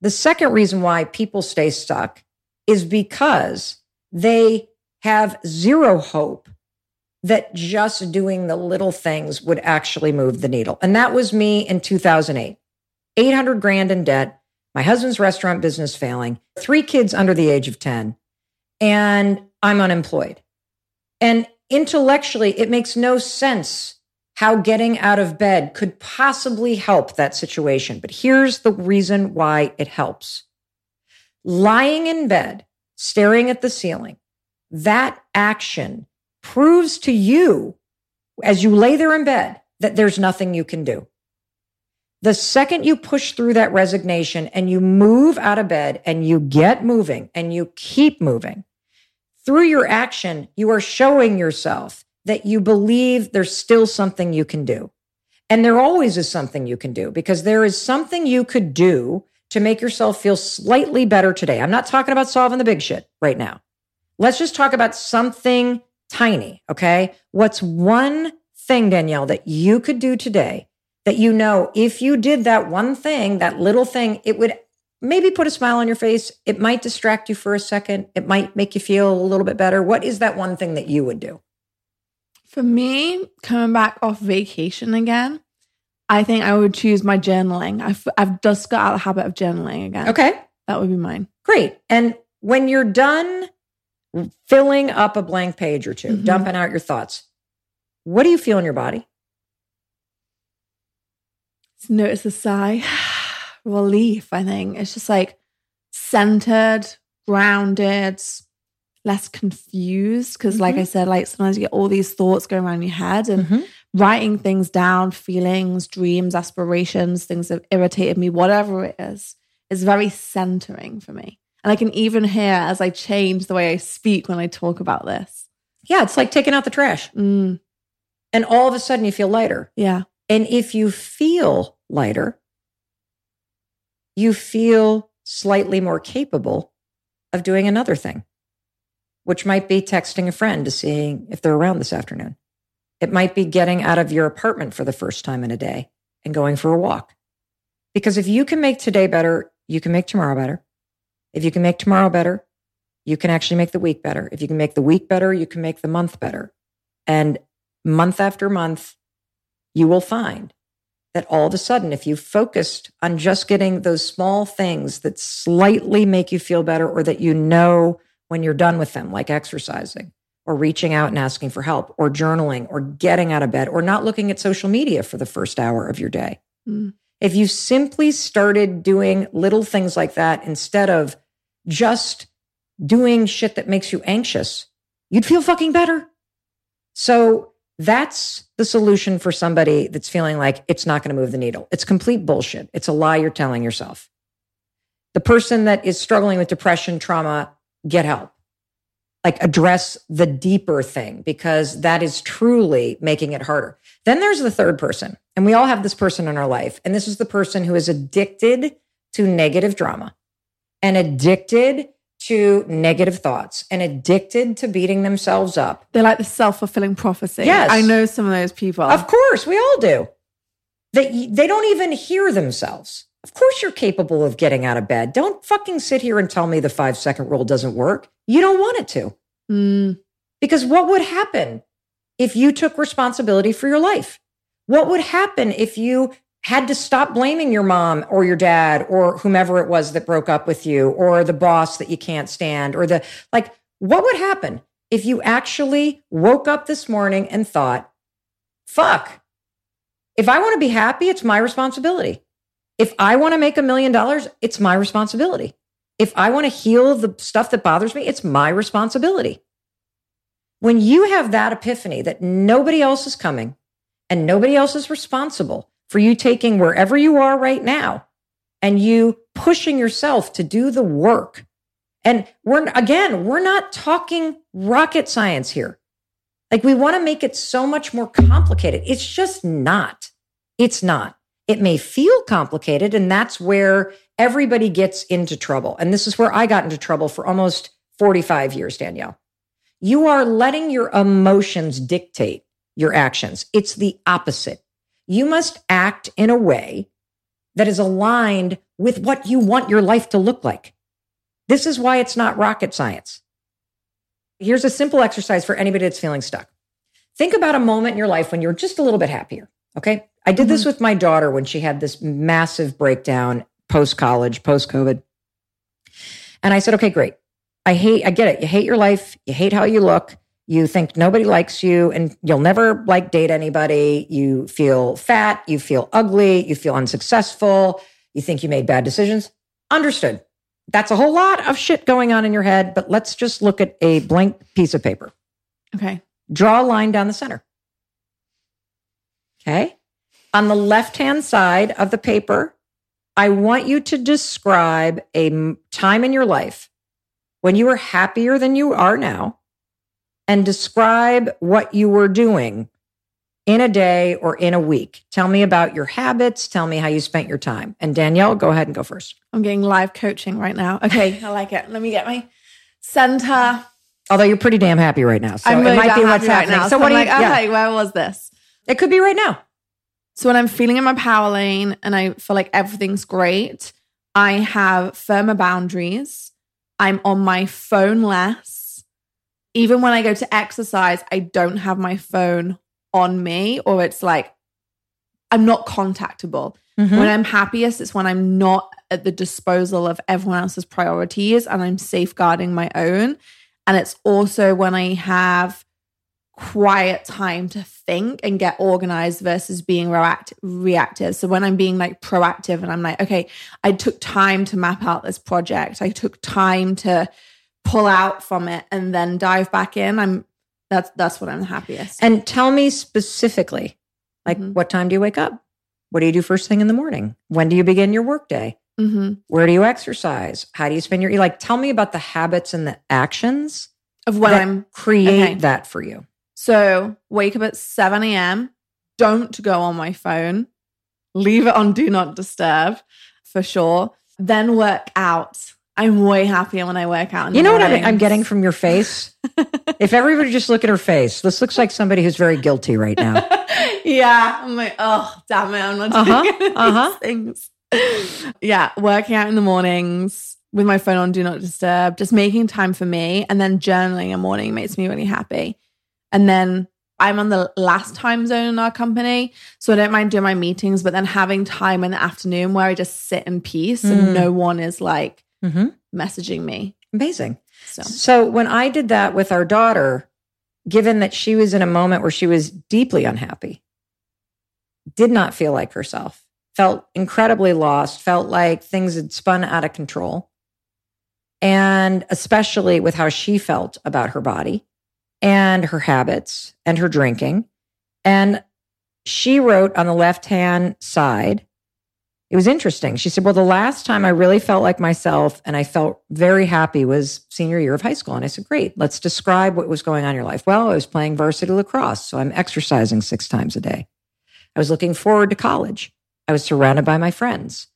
[0.00, 2.24] The second reason why people stay stuck
[2.66, 3.76] is because
[4.10, 4.68] they
[5.02, 6.48] have zero hope
[7.22, 10.78] that just doing the little things would actually move the needle.
[10.82, 12.56] And that was me in 2008.
[13.16, 14.40] 800 grand in debt,
[14.74, 18.16] my husband's restaurant business failing, three kids under the age of 10,
[18.80, 20.40] and I'm unemployed.
[21.20, 24.00] And intellectually, it makes no sense
[24.34, 28.00] how getting out of bed could possibly help that situation.
[28.00, 30.44] But here's the reason why it helps
[31.44, 32.64] lying in bed,
[32.96, 34.16] staring at the ceiling,
[34.70, 36.06] that action
[36.42, 37.76] proves to you
[38.42, 41.06] as you lay there in bed that there's nothing you can do.
[42.22, 46.38] The second you push through that resignation and you move out of bed and you
[46.38, 48.64] get moving and you keep moving,
[49.44, 54.64] through your action, you are showing yourself that you believe there's still something you can
[54.64, 54.92] do.
[55.50, 59.24] And there always is something you can do because there is something you could do
[59.50, 61.60] to make yourself feel slightly better today.
[61.60, 63.60] I'm not talking about solving the big shit right now.
[64.16, 66.62] Let's just talk about something tiny.
[66.70, 67.14] Okay.
[67.32, 70.68] What's one thing, Danielle, that you could do today
[71.04, 74.58] that you know if you did that one thing, that little thing, it would
[75.00, 76.30] maybe put a smile on your face.
[76.46, 78.06] It might distract you for a second.
[78.14, 79.82] It might make you feel a little bit better.
[79.82, 81.40] What is that one thing that you would do?
[82.46, 85.40] For me, coming back off vacation again,
[86.08, 87.80] I think I would choose my journaling.
[87.80, 90.08] I've, I've just got out of the habit of journaling again.
[90.10, 90.38] Okay.
[90.68, 91.28] That would be mine.
[91.44, 91.78] Great.
[91.88, 93.48] And when you're done
[94.46, 96.24] filling up a blank page or 2 Mhm.
[96.24, 97.24] dumping out your thoughts,
[98.04, 99.08] what do you feel in your body?
[101.88, 102.82] Notice the sigh.
[103.64, 104.76] Relief, I think.
[104.78, 105.38] It's just like
[105.92, 106.86] centered,
[107.26, 108.20] grounded,
[109.04, 110.34] less confused.
[110.38, 113.28] Because, like I said, like sometimes you get all these thoughts going around your head
[113.28, 113.66] and Mhm.
[113.94, 119.36] writing things down, feelings, dreams, aspirations, things that irritated me, whatever it is,
[119.70, 121.38] is very centering for me.
[121.64, 124.80] And I can even hear as I change the way I speak when I talk
[124.80, 125.46] about this.
[125.84, 127.10] Yeah, it's like taking out the trash.
[127.12, 127.60] Mm,
[128.32, 129.70] And all of a sudden you feel lighter.
[129.76, 130.02] yeah.
[130.32, 132.40] And if you feel lighter,
[134.16, 136.72] you feel slightly more capable
[137.34, 138.24] of doing another thing,
[139.24, 142.36] which might be texting a friend to see if they're around this afternoon.
[142.98, 145.90] It might be getting out of your apartment for the first time in a day
[146.24, 147.14] and going for a walk.
[147.92, 150.64] Because if you can make today better, you can make tomorrow better.
[151.34, 152.46] If you can make tomorrow better,
[153.04, 154.30] you can actually make the week better.
[154.32, 156.54] If you can make the week better, you can make the month better.
[157.06, 157.36] And
[157.84, 158.96] month after month,
[159.74, 160.52] you will find
[161.14, 165.18] that all of a sudden, if you focused on just getting those small things that
[165.18, 169.28] slightly make you feel better or that you know when you're done with them, like
[169.28, 170.12] exercising
[170.46, 173.82] or reaching out and asking for help or journaling or getting out of bed or
[173.82, 176.40] not looking at social media for the first hour of your day.
[176.68, 176.94] Mm.
[177.20, 181.16] If you simply started doing little things like that instead of
[181.68, 182.26] just
[182.84, 184.66] doing shit that makes you anxious,
[185.10, 186.08] you'd feel fucking better.
[186.94, 191.38] So that's the solution for somebody that's feeling like it's not going to move the
[191.38, 191.68] needle.
[191.70, 192.68] It's complete bullshit.
[192.72, 194.08] It's a lie you're telling yourself.
[195.14, 197.52] The person that is struggling with depression, trauma,
[197.86, 198.32] get help.
[199.24, 203.78] Like address the deeper thing because that is truly making it harder.
[204.04, 206.80] Then there's the third person, and we all have this person in our life.
[206.84, 208.76] And this is the person who is addicted
[209.12, 210.16] to negative drama
[210.82, 211.88] and addicted
[212.26, 215.86] to negative thoughts and addicted to beating themselves up.
[215.92, 217.44] They're like the self fulfilling prophecy.
[217.44, 217.70] Yes.
[217.70, 218.84] I know some of those people.
[218.84, 220.08] Of course, we all do.
[220.92, 223.06] They, they don't even hear themselves.
[223.24, 225.12] Of course, you're capable of getting out of bed.
[225.12, 228.08] Don't fucking sit here and tell me the five second rule doesn't work.
[228.26, 229.16] You don't want it to.
[229.50, 229.98] Mm,
[230.40, 231.62] Because what would happen
[232.18, 234.18] if you took responsibility for your life?
[234.66, 236.12] What would happen if you
[236.44, 240.28] had to stop blaming your mom or your dad or whomever it was that broke
[240.28, 244.16] up with you or the boss that you can't stand or the like, what would
[244.16, 247.90] happen if you actually woke up this morning and thought,
[248.66, 249.22] fuck,
[250.16, 252.22] if I want to be happy, it's my responsibility.
[252.76, 255.54] If I want to make a million dollars, it's my responsibility.
[255.98, 259.40] If I want to heal the stuff that bothers me, it's my responsibility.
[260.60, 263.56] When you have that epiphany that nobody else is coming
[264.10, 268.06] and nobody else is responsible for you taking wherever you are right now
[268.60, 271.44] and you pushing yourself to do the work.
[272.04, 275.78] And we're, again, we're not talking rocket science here.
[276.50, 278.82] Like we want to make it so much more complicated.
[278.86, 280.10] It's just not.
[280.58, 281.16] It's not.
[281.48, 285.76] It may feel complicated, and that's where everybody gets into trouble.
[285.78, 289.18] And this is where I got into trouble for almost 45 years, Danielle.
[289.80, 292.44] You are letting your emotions dictate
[292.76, 293.46] your actions.
[293.52, 294.61] It's the opposite.
[295.06, 296.88] You must act in a way
[297.54, 300.74] that is aligned with what you want your life to look like.
[301.48, 303.22] This is why it's not rocket science.
[304.38, 306.48] Here's a simple exercise for anybody that's feeling stuck.
[307.16, 309.50] Think about a moment in your life when you're just a little bit happier.
[309.76, 310.08] Okay.
[310.24, 310.68] I did this mm-hmm.
[310.70, 315.02] with my daughter when she had this massive breakdown post college, post COVID.
[316.42, 317.14] And I said, okay, great.
[317.64, 318.40] I hate, I get it.
[318.40, 319.16] You hate your life.
[319.26, 320.16] You hate how you look.
[320.46, 324.06] You think nobody likes you and you'll never like date anybody.
[324.10, 325.42] You feel fat.
[325.46, 326.46] You feel ugly.
[326.46, 327.80] You feel unsuccessful.
[328.12, 329.30] You think you made bad decisions.
[329.70, 330.22] Understood.
[330.68, 333.60] That's a whole lot of shit going on in your head, but let's just look
[333.60, 335.12] at a blank piece of paper.
[335.74, 336.02] okay.
[336.32, 337.44] Draw a line down the center.
[339.42, 339.76] Okay.
[340.32, 342.56] On the left hand side of the paper,
[343.16, 346.70] I want you to describe a time in your life
[347.42, 349.40] when you were happier than you are now
[350.28, 352.68] and describe what you were doing
[353.44, 355.02] in a day or in a week.
[355.10, 356.46] Tell me about your habits.
[356.46, 357.74] Tell me how you spent your time.
[357.80, 359.16] And Danielle, go ahead and go first.
[359.32, 360.78] I'm getting live coaching right now.
[360.82, 361.20] Okay.
[361.24, 361.68] I like it.
[361.70, 362.26] Let me get my
[362.80, 363.64] center.
[364.10, 365.36] Although you're pretty damn happy right now.
[365.36, 366.56] So I'm really it might be what's right happening.
[366.56, 366.64] now.
[366.64, 367.32] So So, what I'm do like, you, yeah.
[367.32, 368.30] okay, where was this?
[368.66, 369.40] It could be right now.
[370.14, 373.72] So when I'm feeling in my power lane and I feel like everything's great,
[374.14, 376.32] I have firmer boundaries.
[376.78, 378.61] I'm on my phone less.
[379.54, 382.58] Even when I go to exercise, I don't have my phone
[382.94, 384.32] on me, or it's like
[385.30, 386.54] I'm not contactable.
[386.78, 386.90] Mhm.
[386.90, 391.62] When I'm happiest, it's when I'm not at the disposal of everyone else's priorities and
[391.62, 393.16] I'm safeguarding my own.
[393.66, 395.64] And it's also when I have
[396.36, 401.14] quiet time to think and get organized versus being react- reactive.
[401.14, 403.28] So when I'm being like proactive and I'm like, okay,
[403.62, 405.82] I took time to map out this project.
[405.82, 407.06] I took time to
[407.64, 409.98] pull out from it and then dive back in.
[409.98, 410.24] I'm
[410.70, 412.02] that's that's what I'm the happiest.
[412.02, 413.78] And tell me specifically,
[414.26, 414.54] like, Mhm.
[414.54, 415.44] what time do you wake up?
[415.90, 417.16] What do you do first thing in the morning?
[417.28, 418.58] When do you begin your workday?
[418.78, 420.46] hmm Where do you exercise?
[420.54, 421.38] How do you spend your like?
[421.38, 423.68] Tell me about the habits and the actions
[424.06, 425.34] Of when that I'm create okay.
[425.36, 426.06] that for you.
[426.34, 428.50] So wake up at 7 a.m.
[428.98, 430.46] Don't go on my phone.
[431.14, 432.78] Leave it on do not disturb
[433.24, 433.90] for sure.
[434.18, 435.52] Then work out.
[435.76, 437.34] I'm way happier when I work out.
[437.34, 439.14] You know what I'm, I'm getting from your face?
[439.80, 442.96] if everybody just look at her face, this looks like somebody who's very guilty right
[442.98, 443.14] now.
[443.84, 444.40] yeah.
[444.42, 445.60] I'm like, oh, damn it.
[445.60, 446.88] I'm not doing Uh-huh, any uh-huh.
[446.90, 447.50] these things.
[448.42, 448.70] yeah.
[448.76, 452.74] Working out in the mornings with my phone on do not disturb, just making time
[452.74, 453.24] for me.
[453.30, 455.56] And then journaling in the morning makes me really happy.
[456.12, 459.32] And then I'm on the last time zone in our company.
[459.58, 462.66] So I don't mind doing my meetings, but then having time in the afternoon where
[462.66, 463.90] I just sit in peace Mm.
[463.90, 466.74] and no one is like hmm messaging me.
[466.94, 467.38] Amazing.
[467.66, 470.08] So So when I did that with our daughter,
[470.68, 473.62] given that she was in a moment where she was deeply unhappy,
[474.94, 476.24] did not feel like herself,
[476.56, 480.30] felt incredibly lost, felt like things had spun out of control.
[481.40, 484.64] And especially with how she felt about her body
[485.20, 487.46] and her habits and her drinking.
[488.04, 488.44] And
[489.04, 491.46] she wrote on the left hand side,
[492.32, 492.96] it was interesting.
[492.96, 496.46] She said, Well, the last time I really felt like myself and I felt very
[496.46, 498.14] happy was senior year of high school.
[498.14, 500.46] And I said, Great, let's describe what was going on in your life.
[500.46, 503.86] Well, I was playing varsity lacrosse, so I'm exercising six times a day.
[504.56, 505.92] I was looking forward to college.
[506.26, 507.66] I was surrounded by my friends.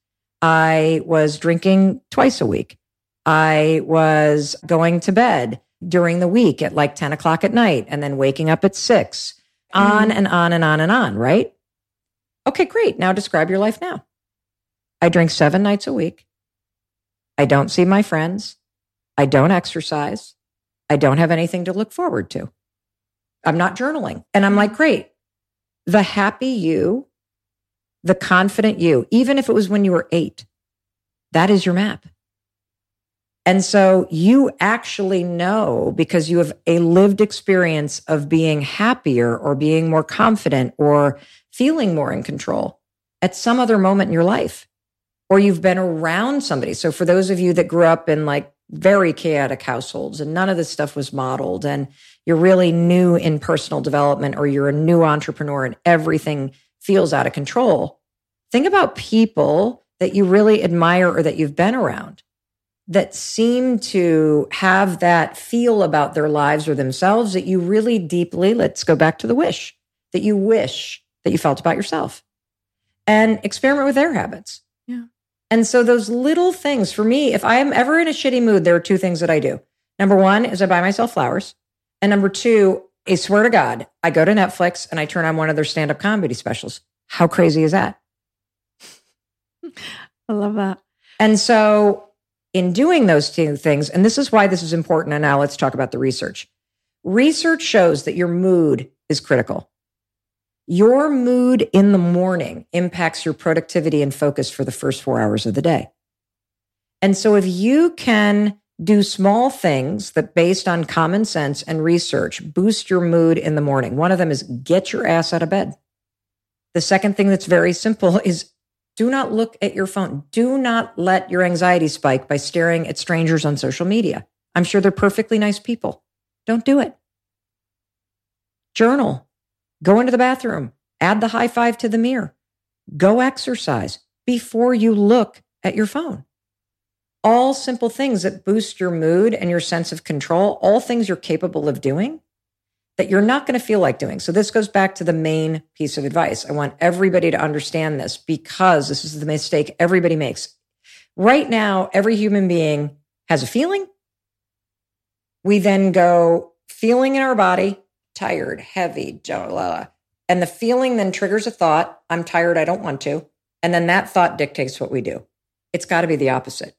[0.40, 2.78] I was drinking twice a week.
[3.26, 8.02] I was going to bed during the week at like 10 o'clock at night and
[8.02, 9.34] then waking up at six,
[9.74, 10.12] on mm-hmm.
[10.12, 11.52] and on and on and on, right?
[12.46, 12.98] Okay, great.
[12.98, 14.05] Now describe your life now.
[15.00, 16.26] I drink seven nights a week.
[17.38, 18.56] I don't see my friends.
[19.18, 20.34] I don't exercise.
[20.88, 22.50] I don't have anything to look forward to.
[23.44, 24.24] I'm not journaling.
[24.32, 25.10] And I'm like, great.
[25.86, 27.06] The happy you,
[28.02, 30.46] the confident you, even if it was when you were eight,
[31.32, 32.06] that is your map.
[33.44, 39.54] And so you actually know because you have a lived experience of being happier or
[39.54, 41.20] being more confident or
[41.52, 42.80] feeling more in control
[43.22, 44.66] at some other moment in your life
[45.28, 46.74] or you've been around somebody.
[46.74, 50.48] So for those of you that grew up in like very chaotic households and none
[50.48, 51.88] of this stuff was modeled and
[52.24, 57.26] you're really new in personal development or you're a new entrepreneur and everything feels out
[57.26, 58.00] of control.
[58.50, 62.22] Think about people that you really admire or that you've been around
[62.88, 68.54] that seem to have that feel about their lives or themselves that you really deeply,
[68.54, 69.76] let's go back to the wish,
[70.12, 72.22] that you wish that you felt about yourself
[73.06, 74.62] and experiment with their habits.
[75.50, 78.64] And so those little things for me, if I am ever in a shitty mood,
[78.64, 79.60] there are two things that I do.
[79.98, 81.54] Number one is I buy myself flowers.
[82.02, 85.36] And number two, I swear to God, I go to Netflix and I turn on
[85.36, 86.80] one of their stand up comedy specials.
[87.06, 88.00] How crazy is that?
[90.28, 90.80] I love that.
[91.18, 92.10] And so,
[92.52, 95.14] in doing those two things, and this is why this is important.
[95.14, 96.48] And now let's talk about the research.
[97.04, 99.70] Research shows that your mood is critical.
[100.66, 105.46] Your mood in the morning impacts your productivity and focus for the first four hours
[105.46, 105.90] of the day.
[107.00, 112.52] And so if you can do small things that based on common sense and research
[112.52, 113.96] boost your mood in the morning.
[113.96, 115.74] One of them is get your ass out of bed.
[116.74, 118.50] The second thing that's very simple is
[118.96, 120.24] do not look at your phone.
[120.30, 124.26] Do not let your anxiety spike by staring at strangers on social media.
[124.54, 126.02] I'm sure they're perfectly nice people.
[126.46, 126.96] Don't do it.
[128.74, 129.25] Journal.
[129.82, 132.34] Go into the bathroom, add the high five to the mirror,
[132.96, 136.24] go exercise before you look at your phone.
[137.22, 141.16] All simple things that boost your mood and your sense of control, all things you're
[141.16, 142.20] capable of doing
[142.96, 144.20] that you're not going to feel like doing.
[144.20, 146.48] So, this goes back to the main piece of advice.
[146.48, 150.54] I want everybody to understand this because this is the mistake everybody makes.
[151.16, 152.96] Right now, every human being
[153.28, 153.86] has a feeling.
[155.44, 157.78] We then go feeling in our body,
[158.16, 159.20] tired, heavy,
[160.28, 163.26] and the feeling then triggers a thought I'm tired, I don't want to.
[163.62, 165.24] And then that thought dictates what we do.
[165.72, 166.76] It's got to be the opposite.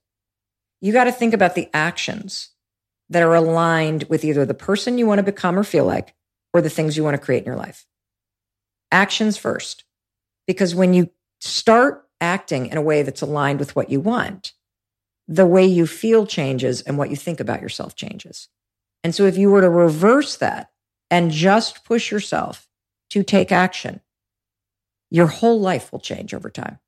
[0.82, 2.50] You got to think about the actions
[3.10, 6.14] that are aligned with either the person you want to become or feel like
[6.54, 7.86] or the things you want to create in your life.
[8.92, 9.86] Actions first.
[10.46, 14.54] Because when you start acting in a way that's aligned with what you want,
[15.28, 18.48] the way you feel changes and what you think about yourself changes.
[19.04, 20.72] And so if you were to reverse that
[21.10, 22.68] and just push yourself
[23.10, 24.02] to take action,
[25.10, 26.80] your whole life will change over time.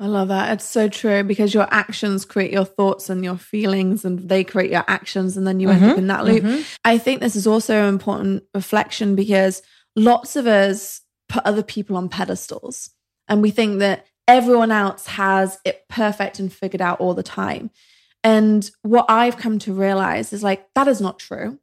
[0.00, 0.52] I love that.
[0.52, 4.70] It's so true because your actions create your thoughts and your feelings, and they create
[4.70, 5.98] your actions, and then you mm-hmm, end up mm-hmm.
[5.98, 6.44] in that loop.
[6.44, 6.62] Mm-hmm.
[6.84, 9.60] I think this is also an important reflection because
[9.96, 12.90] lots of us put other people on pedestals
[13.28, 17.70] and we think that everyone else has it perfect and figured out all the time.
[18.24, 21.58] And what I've come to realize is like, that is not true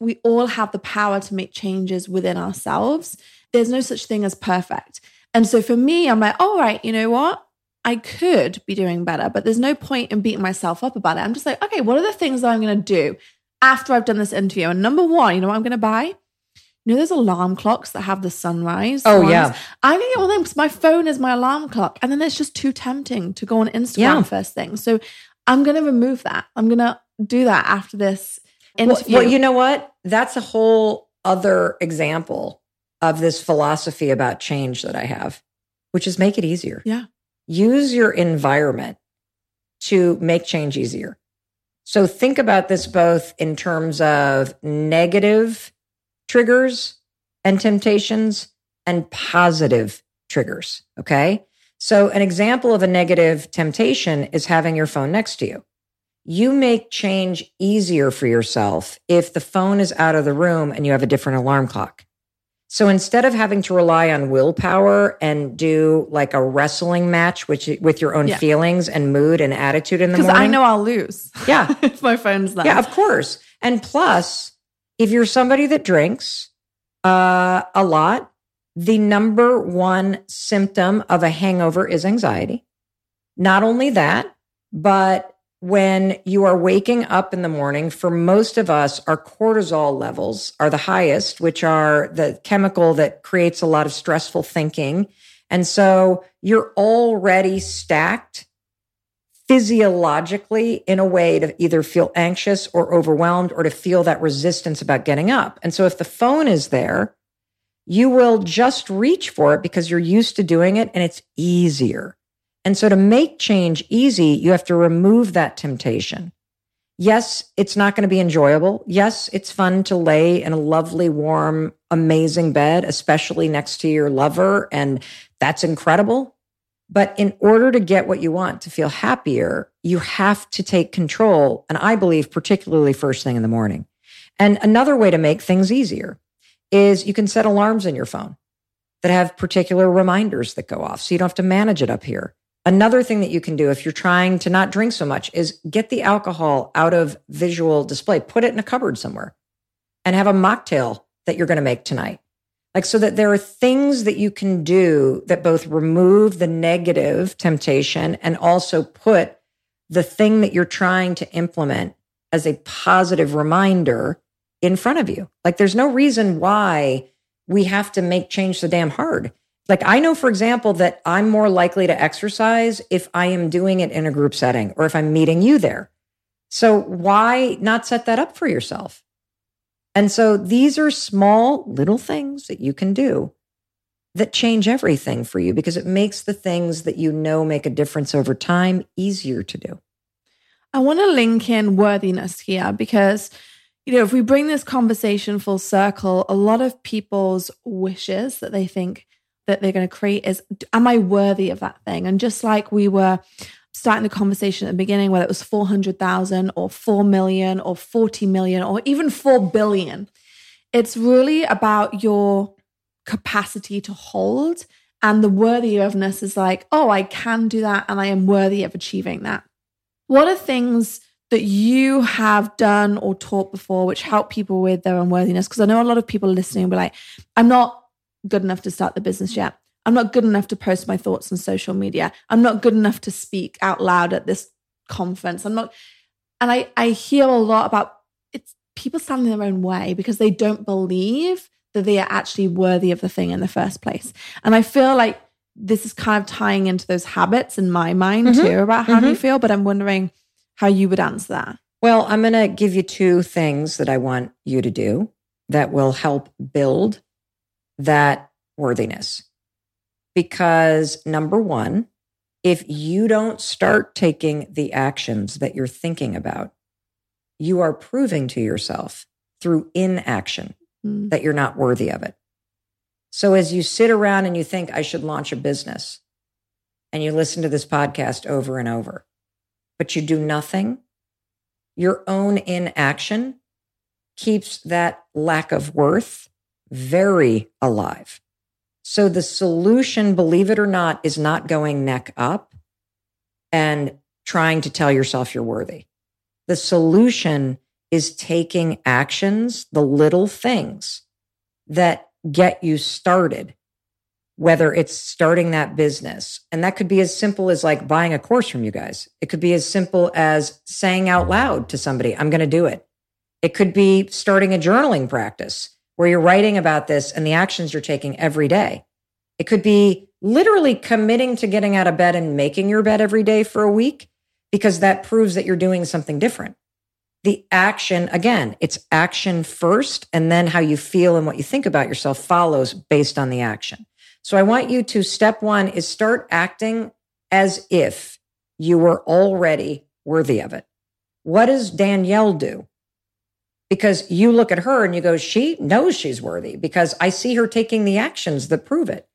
[0.00, 3.16] we all have the power to make changes within ourselves.
[3.52, 5.00] There's no such thing as perfect.
[5.32, 7.44] And so for me, I'm like, all right, you know what?
[7.84, 11.20] I could be doing better, but there's no point in beating myself up about it.
[11.20, 13.16] I'm just like, okay, what are the things that I'm going to do
[13.60, 14.68] after I've done this interview?
[14.68, 16.14] And number one, you know what I'm going to buy?
[16.86, 19.02] You know, there's alarm clocks that have the sunrise.
[19.04, 19.30] Oh, ones.
[19.30, 19.56] yeah.
[19.82, 21.98] I'm going to get one of them because my phone is my alarm clock.
[22.00, 24.22] And then it's just too tempting to go on Instagram yeah.
[24.22, 24.76] first thing.
[24.76, 24.98] So
[25.46, 26.46] I'm going to remove that.
[26.56, 28.38] I'm going to do that after this
[28.76, 29.14] interview.
[29.14, 29.94] Well, well, you know what?
[30.04, 32.62] That's a whole other example
[33.00, 35.42] of this philosophy about change that I have,
[35.92, 36.82] which is make it easier.
[36.84, 37.04] Yeah.
[37.46, 38.98] Use your environment
[39.82, 41.18] to make change easier.
[41.84, 45.72] So think about this both in terms of negative
[46.28, 46.96] triggers
[47.44, 48.48] and temptations
[48.86, 50.82] and positive triggers.
[50.98, 51.44] Okay.
[51.78, 55.64] So an example of a negative temptation is having your phone next to you
[56.24, 60.86] you make change easier for yourself if the phone is out of the room and
[60.86, 62.04] you have a different alarm clock.
[62.68, 67.68] So instead of having to rely on willpower and do like a wrestling match which
[67.80, 68.38] with your own Yeah.
[68.38, 70.42] feelings and mood and attitude in the Because morning.
[70.42, 71.30] I know I'll lose.
[71.46, 71.72] Yeah.
[71.82, 72.64] if my phone's there.
[72.66, 73.38] Yeah, of course.
[73.62, 74.52] And plus,
[74.98, 76.48] if you're somebody that drinks
[77.04, 78.32] uh, a lot,
[78.74, 82.64] the number one symptom of a hangover is anxiety.
[83.36, 84.34] Not only that,
[84.72, 85.33] but
[85.64, 90.52] when you are waking up in the morning, for most of us, our cortisol levels
[90.60, 95.08] are the highest, which are the chemical that creates a lot of stressful thinking.
[95.48, 98.46] And so you're already stacked
[99.48, 104.82] physiologically in a way to either feel anxious or overwhelmed or to feel that resistance
[104.82, 105.58] about getting up.
[105.62, 107.16] And so if the phone is there,
[107.86, 112.18] you will just reach for it because you're used to doing it and it's easier.
[112.64, 116.32] And so to make change easy, you have to remove that temptation.
[116.96, 118.84] Yes, it's not going to be enjoyable.
[118.86, 124.08] Yes, it's fun to lay in a lovely, warm, amazing bed, especially next to your
[124.08, 124.68] lover.
[124.70, 125.02] And
[125.40, 126.36] that's incredible.
[126.88, 130.92] But in order to get what you want, to feel happier, you have to take
[130.92, 131.66] control.
[131.68, 133.86] And I believe, particularly first thing in the morning.
[134.38, 136.20] And another way to make things easier
[136.70, 138.36] is you can set alarms in your phone
[139.02, 141.00] that have particular reminders that go off.
[141.00, 142.34] So you don't have to manage it up here.
[142.66, 145.60] Another thing that you can do if you're trying to not drink so much is
[145.68, 149.34] get the alcohol out of visual display, put it in a cupboard somewhere
[150.04, 152.20] and have a mocktail that you're going to make tonight.
[152.74, 157.36] Like, so that there are things that you can do that both remove the negative
[157.36, 159.38] temptation and also put
[159.90, 161.94] the thing that you're trying to implement
[162.32, 164.20] as a positive reminder
[164.60, 165.30] in front of you.
[165.44, 167.10] Like, there's no reason why
[167.46, 169.32] we have to make change so damn hard.
[169.68, 173.80] Like, I know, for example, that I'm more likely to exercise if I am doing
[173.80, 175.90] it in a group setting or if I'm meeting you there.
[176.50, 179.02] So, why not set that up for yourself?
[179.94, 183.32] And so these are small little things that you can do
[184.14, 187.70] that change everything for you because it makes the things that you know make a
[187.70, 189.80] difference over time easier to do.
[190.72, 193.30] I want to link in worthiness here because,
[193.86, 198.52] you know, if we bring this conversation full circle, a lot of people's wishes that
[198.52, 199.06] they think
[199.46, 200.42] that they're going to create is,
[200.72, 202.06] am I worthy of that thing?
[202.06, 203.20] And just like we were
[203.72, 208.26] starting the conversation at the beginning, whether it was 400,000 or 4 million or 40
[208.26, 210.08] million or even 4 billion,
[210.72, 212.54] it's really about your
[213.04, 214.64] capacity to hold.
[215.02, 218.64] And the worthy ofness is like, oh, I can do that and I am worthy
[218.64, 219.44] of achieving that.
[220.06, 224.98] What are things that you have done or taught before which help people with their
[224.98, 225.46] unworthiness?
[225.46, 226.94] Because I know a lot of people listening will be like,
[227.36, 227.83] I'm not
[228.26, 229.58] good enough to start the business yet.
[229.86, 232.12] I'm not good enough to post my thoughts on social media.
[232.30, 234.50] I'm not good enough to speak out loud at this
[234.88, 235.44] conference.
[235.44, 235.72] I'm not,
[236.40, 237.94] and I, I hear a lot about
[238.32, 242.48] it's people standing in their own way because they don't believe that they are actually
[242.48, 244.12] worthy of the thing in the first place.
[244.42, 245.20] And I feel like
[245.56, 248.40] this is kind of tying into those habits in my mind Mhm.
[248.42, 249.16] too about how you Mhm.
[249.16, 250.10] feel, but I'm wondering
[250.56, 251.58] how you would answer that.
[251.82, 255.10] Well, I'm going to give you two things that I want you to do
[255.50, 257.02] that will help build
[257.78, 259.24] that worthiness.
[260.14, 261.88] Because number one,
[262.42, 266.52] if you don't start taking the actions that you're thinking about,
[267.38, 269.06] you are proving to yourself
[269.40, 270.54] through inaction
[270.84, 271.08] Mm.
[271.10, 272.14] that you're not worthy of it.
[273.10, 276.00] So as you sit around and you think, I should launch a business,
[276.92, 279.06] and you listen to this podcast over and over,
[279.78, 280.78] but you do nothing,
[281.74, 283.40] your own inaction
[284.16, 286.28] keeps that lack of worth
[286.74, 288.20] very alive.
[288.82, 292.52] So the solution, believe it or not, is not going neck up
[293.52, 295.84] and trying to tell yourself you're worthy.
[296.48, 297.58] The solution
[297.92, 301.02] is taking actions, the little things
[301.68, 303.54] that get you started,
[304.34, 306.40] whether it's starting that business.
[306.50, 309.08] And that could be as simple as like buying a course from you guys.
[309.20, 312.66] It could be as simple as saying out loud to somebody, I'm going to do
[312.66, 312.84] it.
[313.42, 317.72] It could be starting a journaling practice where you're writing about this and the actions
[317.72, 318.84] you're taking every day.
[319.38, 323.22] It could be literally committing to getting out of bed and making your bed every
[323.22, 324.08] day for a week
[324.50, 326.56] because that proves that you're doing something different.
[327.24, 331.66] The action, again, it's action first, and then how you feel and what you think
[331.66, 333.86] about yourself follows based on the action.
[334.22, 336.92] So I want you to step one is start acting
[337.30, 338.18] as if
[338.58, 340.66] you were already worthy of it.
[341.22, 342.68] What does Danielle do?
[343.74, 347.34] Because you look at her and you go, she knows she's worthy because I see
[347.34, 349.08] her taking the actions that prove it.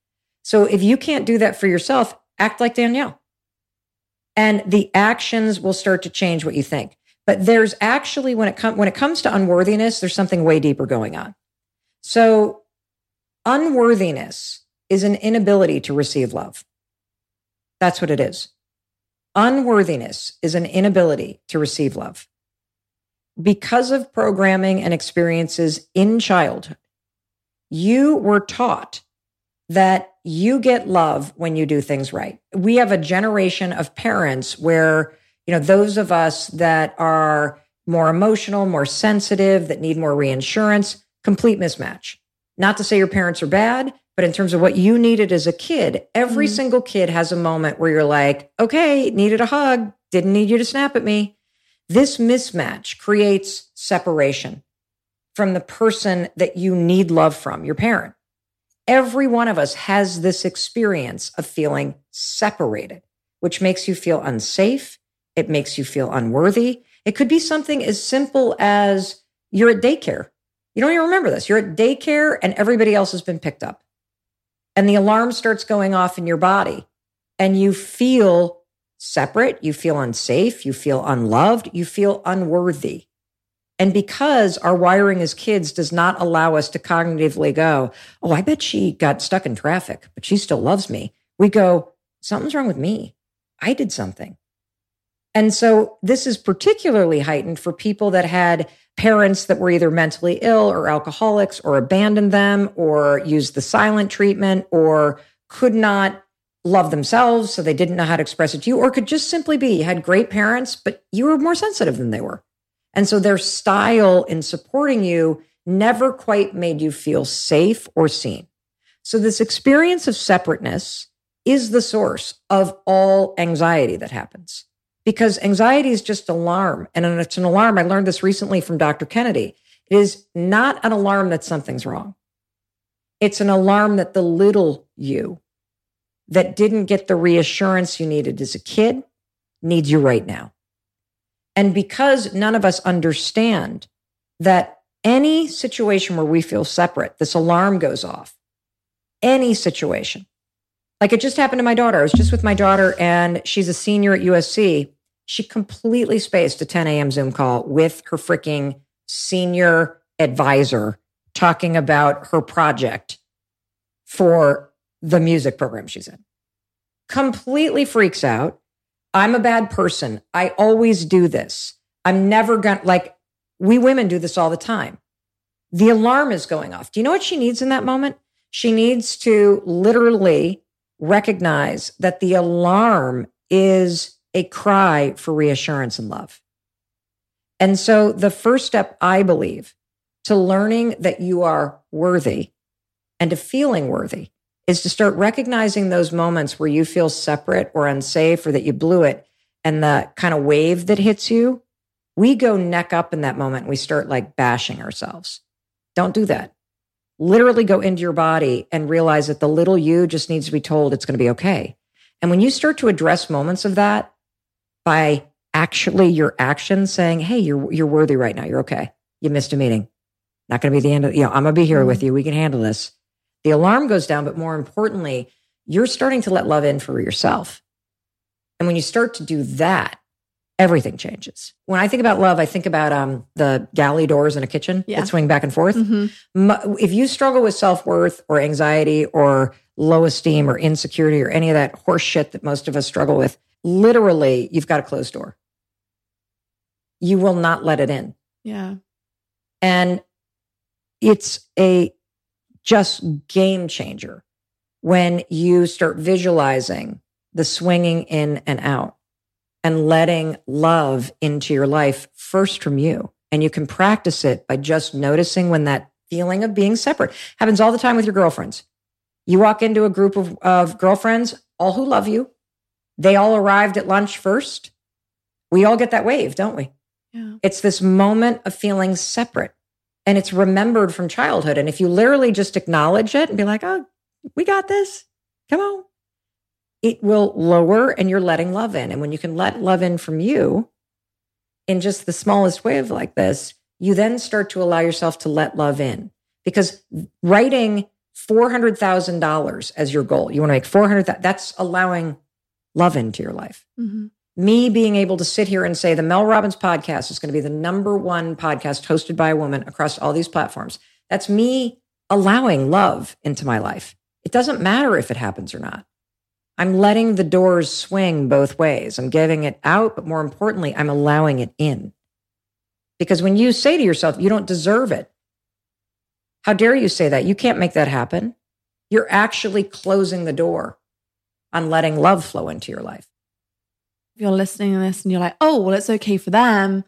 [0.43, 3.21] So if you can't do that for yourself, act like Danielle.
[4.35, 6.97] And the actions will start to change what you think.
[7.25, 10.85] But there's actually when it comes when it comes to unworthiness, there's something way deeper
[10.85, 11.35] going on.
[12.01, 12.63] So
[13.45, 16.65] Unworthiness is an inability to receive love.
[17.79, 18.49] That's what it is.
[19.33, 22.27] Unworthiness is an inability to receive love.
[23.41, 26.77] Because of programming and experiences in childhood,
[27.69, 29.01] you were taught
[29.69, 32.39] that you get love when you do things right.
[32.53, 35.15] We have a generation of parents where,
[35.45, 41.03] you know, those of us that are more emotional, more sensitive, that need more reinsurance,
[41.23, 42.17] complete mismatch.
[42.57, 45.47] Not to say your parents are bad, but in terms of what you needed as
[45.47, 46.55] a kid, every mm-hmm.
[46.55, 50.57] single kid has a moment where you're like, okay, needed a hug, didn't need you
[50.57, 51.37] to snap at me.
[51.89, 54.63] This mismatch creates separation
[55.35, 58.13] from the person that you need love from, your parent.
[58.87, 63.01] Every one of us has this experience of feeling separated,
[63.39, 64.99] which makes you feel unsafe.
[65.35, 66.83] It makes you feel unworthy.
[67.05, 69.21] It could be something as simple as
[69.51, 70.29] you're at daycare.
[70.75, 71.49] You don't even remember this.
[71.49, 73.83] You're at daycare and everybody else has been picked up
[74.79, 76.87] and the alarm starts going off in your body
[77.37, 78.58] and you feel
[78.99, 83.05] separate, you feel unsafe, you feel unloved, you feel unworthy.
[83.79, 87.91] And because our wiring as kids does not allow us to cognitively go,
[88.21, 91.13] Oh, I bet she got stuck in traffic, but she still loves me.
[91.37, 93.15] We go, something's wrong with me.
[93.61, 94.37] I did something.
[95.33, 100.39] And so this is particularly heightened for people that had parents that were either mentally
[100.41, 106.21] ill or alcoholics or abandoned them or used the silent treatment or could not
[106.69, 107.53] love themselves.
[107.53, 109.77] So they didn't know how to express it to you, or could just simply be
[109.77, 112.43] you had great parents, but you were more sensitive than they were.
[112.93, 118.47] And so their style in supporting you never quite made you feel safe or seen.
[119.03, 121.07] So this experience of separateness
[121.45, 124.65] is the source of all anxiety that happens
[125.05, 126.87] because anxiety is just alarm.
[126.93, 127.77] And it's an alarm.
[127.77, 129.05] I learned this recently from Dr.
[129.05, 129.55] Kennedy.
[129.89, 132.15] It is not an alarm that something's wrong.
[133.19, 135.39] It's an alarm that the little you
[136.29, 139.03] that didn't get the reassurance you needed as a kid
[139.61, 140.53] needs you right now.
[141.55, 143.87] And because none of us understand
[144.39, 148.35] that any situation where we feel separate, this alarm goes off.
[149.21, 150.25] Any situation.
[151.01, 151.99] Like it just happened to my daughter.
[151.99, 154.91] I was just with my daughter and she's a senior at USC
[155.29, 157.11] she completely spaced a 10 a.m.
[157.11, 160.97] Zoom call with her freaking senior advisor
[161.35, 163.19] talking about her project
[164.05, 164.68] for
[165.01, 166.23] the music program she's in.
[167.07, 168.59] Completely freaks out.
[169.13, 170.21] I'm a bad person.
[170.33, 171.75] I always do this.
[172.05, 173.15] I'm never going to, like,
[173.59, 174.99] we women do this all the time.
[175.71, 176.91] The alarm is going off.
[176.91, 178.17] Do you know what she needs in that moment?
[178.51, 180.63] She needs to literally
[180.99, 186.41] recognize that the alarm is a cry for reassurance and love.
[187.59, 189.75] And so the first step, I believe,
[190.25, 192.51] to learning that you are worthy
[193.19, 194.29] and to feeling worthy
[194.69, 198.71] is to start recognizing those moments where you feel separate or unsafe or that you
[198.71, 199.25] blew it
[199.63, 201.63] and the kind of wave that hits you.
[202.15, 203.67] We go neck up in that moment.
[203.67, 205.41] We start like bashing ourselves.
[205.95, 206.53] Don't do that.
[207.17, 210.61] Literally go into your body and realize that the little you just needs to be
[210.61, 211.75] told it's going to be okay.
[212.21, 214.13] And when you start to address moments of that,
[214.85, 218.45] by actually your actions saying, Hey, you're, you're worthy right now.
[218.45, 218.91] You're okay.
[219.19, 219.87] You missed a meeting.
[220.47, 221.97] Not going to be the end of, you know, I'm going to be here with
[221.97, 222.05] mm-hmm.
[222.05, 222.13] you.
[222.13, 222.91] We can handle this.
[223.43, 225.29] The alarm goes down, but more importantly,
[225.65, 227.61] you're starting to let love in for yourself.
[228.59, 229.99] And when you start to do that,
[230.57, 231.53] everything changes.
[231.65, 234.83] When I think about love, I think about um, the galley doors in a kitchen
[234.87, 234.99] yeah.
[234.99, 235.75] that swing back and forth.
[235.75, 236.75] Mm-hmm.
[236.79, 241.49] If you struggle with self worth or anxiety or low esteem or insecurity or any
[241.49, 245.13] of that horse shit that most of us struggle with, literally you've got a closed
[245.13, 245.37] door.
[246.99, 248.13] You will not let it in.
[248.43, 248.75] Yeah.
[249.61, 250.01] And
[250.99, 251.93] it's a
[252.63, 254.23] just game changer
[254.81, 257.01] when you start visualizing
[257.33, 258.95] the swinging in and out
[259.63, 263.11] and letting love into your life first from you.
[263.31, 267.61] And you can practice it by just noticing when that feeling of being separate happens
[267.61, 268.63] all the time with your girlfriends.
[269.27, 272.31] You walk into a group of, of girlfriends, all who love you,
[272.97, 274.71] they all arrived at lunch first.
[275.51, 276.71] We all get that wave, don't we?
[277.13, 277.35] Yeah.
[277.41, 279.53] It's this moment of feeling separate
[280.09, 281.59] and it's remembered from childhood.
[281.59, 283.85] And if you literally just acknowledge it and be like, oh,
[284.35, 285.05] we got this,
[285.51, 285.83] come on,
[286.81, 288.91] it will lower and you're letting love in.
[288.91, 290.67] And when you can let love in from you
[291.67, 295.55] in just the smallest wave like this, you then start to allow yourself to let
[295.55, 296.09] love in
[296.43, 296.83] because
[297.21, 297.85] writing
[298.17, 302.17] $400,000 as your goal, you want to make 400, that's allowing
[302.73, 303.63] love into your life.
[303.79, 304.07] Mm-hmm.
[304.39, 307.33] Me being able to sit here and say the Mel Robbins podcast is going to
[307.33, 310.79] be the number one podcast hosted by a woman across all these platforms.
[311.09, 313.97] That's me allowing love into my life.
[314.23, 315.85] It doesn't matter if it happens or not.
[316.57, 318.97] I'm letting the doors swing both ways.
[318.97, 321.91] I'm giving it out, but more importantly, I'm allowing it in.
[322.97, 325.11] Because when you say to yourself, you don't deserve it,
[326.43, 327.25] how dare you say that?
[327.25, 328.35] You can't make that happen.
[328.89, 330.77] You're actually closing the door
[331.51, 333.08] on letting love flow into your life.
[334.19, 336.83] You're listening to this and you're like, oh, well, it's okay for them,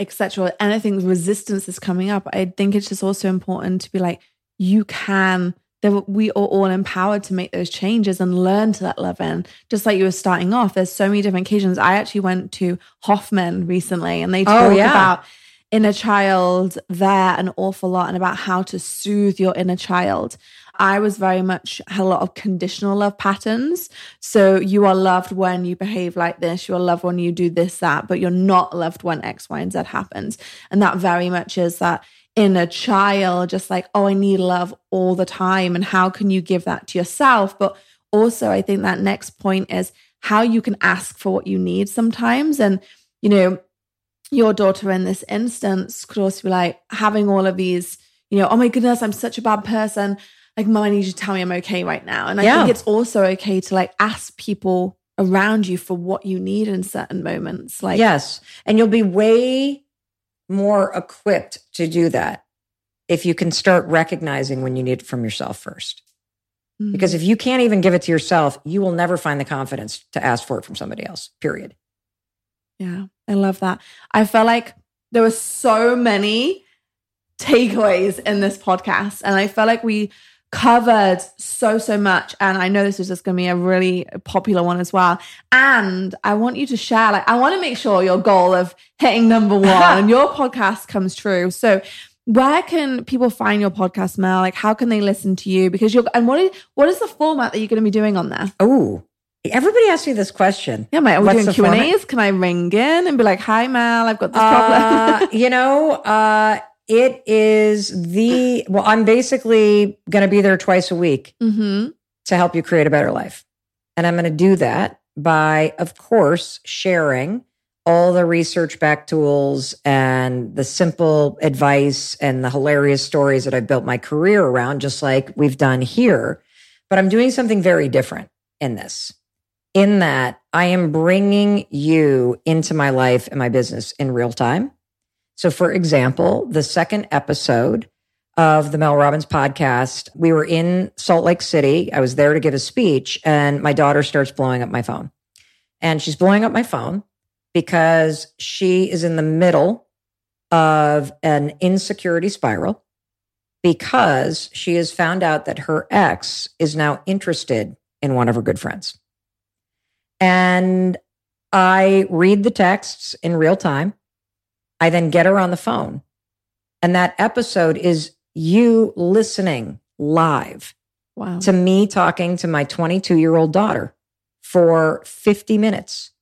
[0.00, 4.20] etc., anything resistance is coming up, I think it's just also important to be like,
[4.56, 8.98] you can that we are all empowered to make those changes and learn to let
[8.98, 9.46] love in.
[9.68, 11.78] Just like you were starting off, there's so many different occasions.
[11.78, 14.90] I actually went to Hoffman recently and they oh, talk oh, yeah.
[14.90, 15.24] about
[15.70, 20.36] inner child there an awful lot and about how to soothe your inner child.
[20.78, 23.88] I was very much had a lot of conditional love patterns.
[24.20, 27.50] So you are loved when you behave like this, you are loved when you do
[27.50, 30.38] this, that, but you're not loved when X, Y, and Z happens.
[30.70, 32.04] And that very much is that
[32.36, 35.74] inner child, just like, oh, I need love all the time.
[35.74, 37.58] And how can you give that to yourself?
[37.58, 37.76] But
[38.12, 41.88] also, I think that next point is how you can ask for what you need
[41.88, 42.60] sometimes.
[42.60, 42.80] And,
[43.22, 43.58] you know,
[44.30, 47.98] your daughter in this instance could also be like having all of these,
[48.30, 50.18] you know, oh my goodness, I'm such a bad person.
[50.58, 52.26] Like, mom, I need you to tell me I'm okay right now.
[52.26, 52.56] And I yeah.
[52.58, 56.82] think it's also okay to like ask people around you for what you need in
[56.82, 57.80] certain moments.
[57.80, 58.40] Like, yes.
[58.66, 59.84] And you'll be way
[60.48, 62.44] more equipped to do that
[63.06, 65.94] if you can start recognizing when you need it from yourself 1st
[66.82, 66.90] mm-hmm.
[66.90, 70.04] Because if you can't even give it to yourself, you will never find the confidence
[70.10, 71.76] to ask for it from somebody else, period.
[72.80, 73.80] Yeah, I love that.
[74.10, 74.74] I felt like
[75.12, 76.64] there were so many
[77.38, 80.10] takeaways in this podcast, and I felt like we
[80.50, 84.06] covered so so much and i know this is just going to be a really
[84.24, 85.18] popular one as well
[85.52, 88.74] and i want you to share like i want to make sure your goal of
[88.98, 91.82] hitting number one and your podcast comes true so
[92.24, 95.92] where can people find your podcast mel like how can they listen to you because
[95.92, 98.30] you're and what is what is the format that you're going to be doing on
[98.30, 99.02] there oh
[99.44, 100.88] Everybody asks me this question.
[100.92, 101.14] Yeah, mate.
[101.14, 102.04] Are we What's doing Q and A's?
[102.04, 105.48] Can I ring in and be like, "Hi, Mel, I've got this problem." Uh, you
[105.48, 106.58] know, uh,
[106.88, 111.90] it is the, well, I'm basically going to be there twice a week mm-hmm.
[112.24, 113.44] to help you create a better life.
[113.96, 117.44] And I'm going to do that by, of course, sharing
[117.84, 123.66] all the research back tools and the simple advice and the hilarious stories that I've
[123.66, 126.42] built my career around, just like we've done here.
[126.90, 128.30] But I'm doing something very different
[128.60, 129.12] in this,
[129.74, 134.70] in that I am bringing you into my life and my business in real time.
[135.38, 137.88] So, for example, the second episode
[138.36, 141.92] of the Mel Robbins podcast, we were in Salt Lake City.
[141.92, 145.12] I was there to give a speech, and my daughter starts blowing up my phone.
[145.80, 147.04] And she's blowing up my phone
[147.54, 149.86] because she is in the middle
[150.50, 152.82] of an insecurity spiral
[153.62, 158.42] because she has found out that her ex is now interested in one of her
[158.42, 158.98] good friends.
[160.18, 160.96] And
[161.52, 163.94] I read the texts in real time.
[164.80, 166.02] I then get her on the phone.
[166.82, 170.74] And that episode is you listening live
[171.16, 171.40] wow.
[171.40, 173.94] to me talking to my 22 year old daughter
[174.42, 176.12] for 50 minutes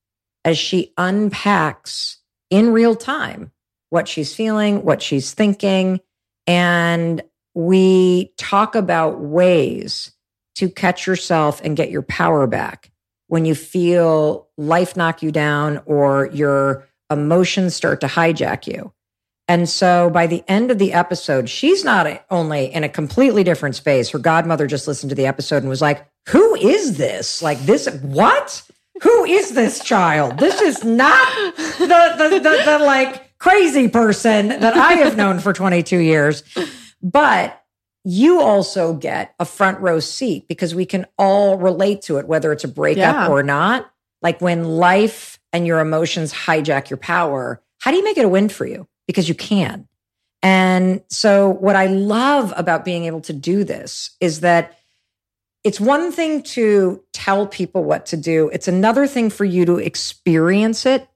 [0.44, 2.18] as she unpacks
[2.50, 3.52] in real time
[3.90, 6.00] what she's feeling, what she's thinking.
[6.46, 7.22] And
[7.54, 10.12] we talk about ways
[10.56, 12.90] to catch yourself and get your power back
[13.28, 18.92] when you feel life knock you down or you're emotions start to hijack you.
[19.48, 23.76] And so by the end of the episode, she's not only in a completely different
[23.76, 24.10] space.
[24.10, 27.42] Her godmother just listened to the episode and was like, Who is this?
[27.42, 28.62] Like, this, what?
[29.02, 30.38] Who is this child?
[30.38, 35.52] This is not the, the, the, the like crazy person that I have known for
[35.52, 36.42] 22 years.
[37.02, 37.62] But
[38.04, 42.52] you also get a front row seat because we can all relate to it, whether
[42.52, 43.28] it's a breakup yeah.
[43.28, 43.90] or not.
[44.22, 48.28] Like when life and your emotions hijack your power, how do you make it a
[48.28, 48.86] win for you?
[49.06, 49.88] Because you can.
[50.42, 54.78] And so, what I love about being able to do this is that
[55.64, 59.78] it's one thing to tell people what to do, it's another thing for you to
[59.78, 61.08] experience it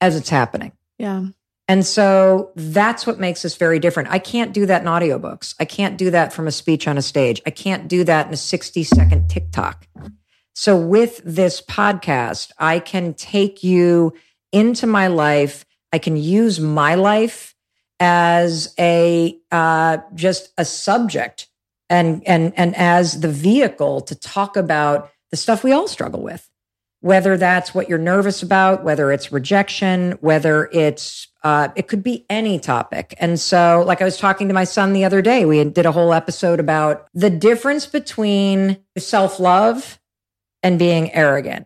[0.00, 0.72] as it's happening.
[0.98, 1.26] Yeah.
[1.68, 4.08] And so that's what makes us very different.
[4.10, 5.54] I can't do that in audiobooks.
[5.60, 7.42] I can't do that from a speech on a stage.
[7.44, 9.86] I can't do that in a 60 second TikTok.
[10.58, 14.14] So with this podcast, I can take you
[14.52, 15.66] into my life.
[15.92, 17.54] I can use my life
[18.00, 21.48] as a uh, just a subject
[21.90, 26.48] and and and as the vehicle to talk about the stuff we all struggle with
[27.00, 32.26] whether that's what you're nervous about whether it's rejection whether it's Uh, it could be
[32.28, 33.14] any topic.
[33.20, 35.92] And so, like I was talking to my son the other day, we did a
[35.92, 40.00] whole episode about the difference between self love
[40.66, 41.64] and being arrogant.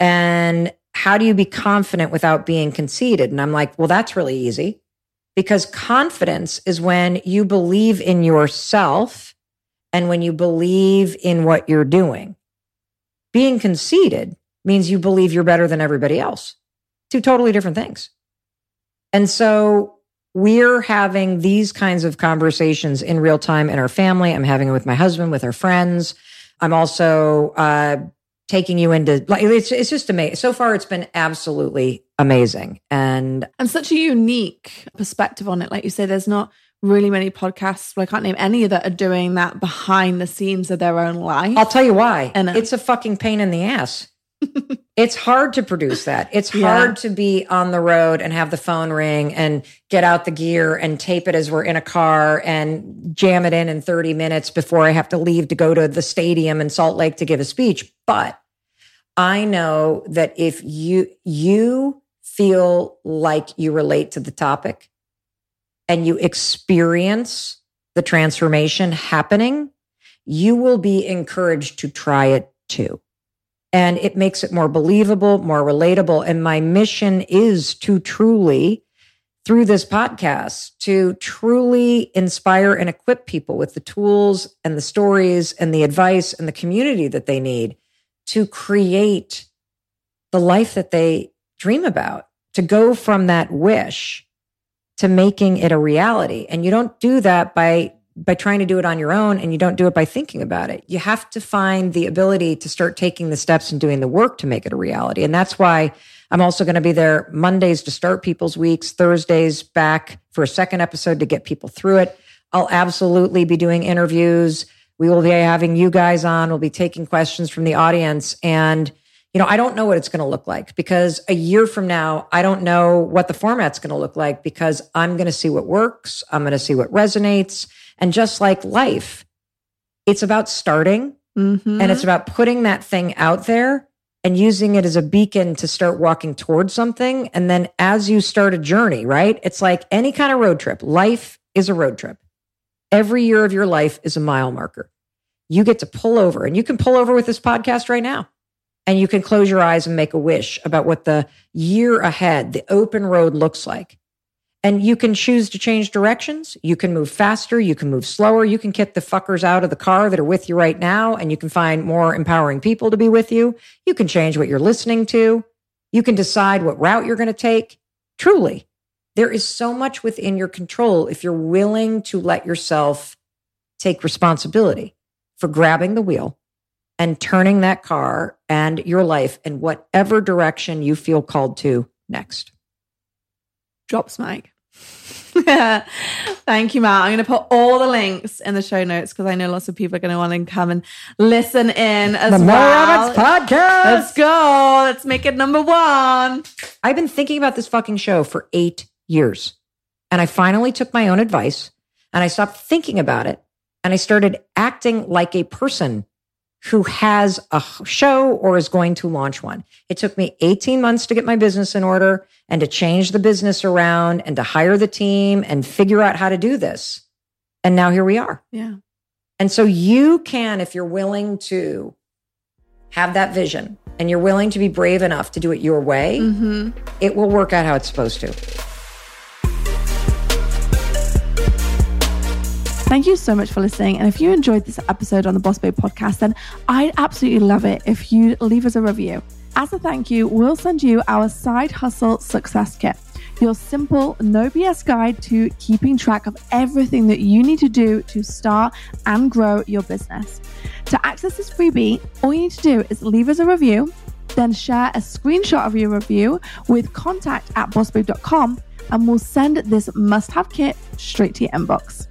[0.00, 3.30] And how do you be confident without being conceited?
[3.30, 4.80] And I'm like, well, that's really easy
[5.36, 9.36] because confidence is when you believe in yourself
[9.92, 12.34] and when you believe in what you're doing.
[13.32, 16.56] Being conceited means you believe you're better than everybody else.
[17.10, 18.10] Two totally different things.
[19.12, 20.00] And so
[20.34, 24.32] we're having these kinds of conversations in real time in our family.
[24.32, 26.16] I'm having it with my husband, with our friends.
[26.60, 27.98] I'm also uh,
[28.48, 30.36] taking you into like it's it's just amazing.
[30.36, 35.70] So far, it's been absolutely amazing, and and such a unique perspective on it.
[35.70, 37.96] Like you say, there's not really many podcasts.
[37.96, 41.16] Well, I can't name any that are doing that behind the scenes of their own
[41.16, 41.56] life.
[41.56, 42.32] I'll tell you why.
[42.34, 44.08] And uh, it's a fucking pain in the ass.
[44.96, 46.28] It's hard to produce that.
[46.32, 50.24] It's hard to be on the road and have the phone ring and get out
[50.24, 53.80] the gear and tape it as we're in a car and jam it in in
[53.80, 57.16] 30 minutes before I have to leave to go to the stadium in Salt Lake
[57.16, 57.92] to give a speech.
[58.06, 58.40] But
[59.16, 64.90] I know that if you you feel like you relate to the topic
[65.88, 67.62] and you experience
[67.94, 69.70] the transformation happening,
[70.26, 73.00] you will be encouraged to try it too.
[73.76, 76.26] And it makes it more believable, more relatable.
[76.26, 78.84] And my mission is to truly,
[79.44, 85.52] through this podcast, to truly inspire and equip people with the tools and the stories
[85.52, 87.76] and the advice and the community that they need
[88.28, 89.44] to create
[90.32, 94.26] the life that they dream about, to go from that wish
[94.96, 96.46] to making it a reality.
[96.48, 99.52] And you don't do that by by trying to do it on your own and
[99.52, 100.82] you don't do it by thinking about it.
[100.86, 104.38] You have to find the ability to start taking the steps and doing the work
[104.38, 105.22] to make it a reality.
[105.22, 105.92] And that's why
[106.30, 110.48] I'm also going to be there Mondays to start people's weeks, Thursdays back for a
[110.48, 112.18] second episode to get people through it.
[112.52, 114.66] I'll absolutely be doing interviews.
[114.98, 116.48] We will be having you guys on.
[116.48, 118.36] We'll be taking questions from the audience.
[118.42, 118.90] And,
[119.34, 121.86] you know, I don't know what it's going to look like because a year from
[121.86, 125.32] now, I don't know what the format's going to look like because I'm going to
[125.32, 126.24] see what works.
[126.32, 127.66] I'm going to see what resonates.
[127.98, 129.24] And just like life,
[130.06, 131.80] it's about starting mm-hmm.
[131.80, 133.88] and it's about putting that thing out there
[134.22, 137.28] and using it as a beacon to start walking towards something.
[137.28, 139.38] And then as you start a journey, right?
[139.42, 140.82] It's like any kind of road trip.
[140.82, 142.18] Life is a road trip.
[142.90, 144.90] Every year of your life is a mile marker.
[145.48, 148.28] You get to pull over and you can pull over with this podcast right now.
[148.88, 152.52] And you can close your eyes and make a wish about what the year ahead,
[152.52, 153.98] the open road looks like.
[154.66, 156.56] And you can choose to change directions.
[156.60, 157.60] You can move faster.
[157.60, 158.44] You can move slower.
[158.44, 161.14] You can kick the fuckers out of the car that are with you right now.
[161.14, 163.54] And you can find more empowering people to be with you.
[163.86, 165.44] You can change what you're listening to.
[165.92, 167.78] You can decide what route you're going to take.
[168.18, 168.66] Truly,
[169.14, 173.16] there is so much within your control if you're willing to let yourself
[173.78, 174.96] take responsibility
[175.36, 176.40] for grabbing the wheel
[176.98, 182.50] and turning that car and your life in whatever direction you feel called to next.
[183.88, 184.50] Drops mic.
[186.44, 187.02] Thank you, Matt.
[187.02, 189.68] I'm going to put all the links in the show notes because I know lots
[189.68, 190.82] of people are going to want to come and
[191.18, 193.06] listen in as the well.
[193.06, 193.84] More podcast.
[193.84, 194.82] Let's go.
[194.84, 196.42] Let's make it number one.
[196.82, 199.54] I've been thinking about this fucking show for eight years.
[200.10, 201.70] And I finally took my own advice
[202.12, 203.40] and I stopped thinking about it
[203.84, 206.06] and I started acting like a person
[206.66, 209.64] who has a show or is going to launch one.
[209.88, 213.18] It took me 18 months to get my business in order and to change the
[213.18, 217.02] business around and to hire the team and figure out how to do this.
[217.62, 218.42] And now here we are.
[218.50, 218.76] Yeah.
[219.38, 221.94] And so you can, if you're willing to
[222.90, 226.18] have that vision and you're willing to be brave enough to do it your way,
[226.20, 226.70] mm-hmm.
[227.00, 228.34] it will work out how it's supposed to.
[232.86, 233.98] Thank you so much for listening.
[233.98, 236.36] And if you enjoyed this episode on the Boss Babe podcast, then
[236.68, 239.24] I'd absolutely love it if you leave us a review.
[239.56, 242.96] As a thank you, we'll send you our side hustle success kit,
[243.40, 248.02] your simple, no BS guide to keeping track of everything that you need to do
[248.02, 248.72] to start
[249.04, 250.40] and grow your business.
[250.86, 253.92] To access this freebie, all you need to do is leave us a review,
[254.36, 258.60] then share a screenshot of your review with contact at bossbabe.com,
[258.92, 262.05] and we'll send this must have kit straight to your inbox.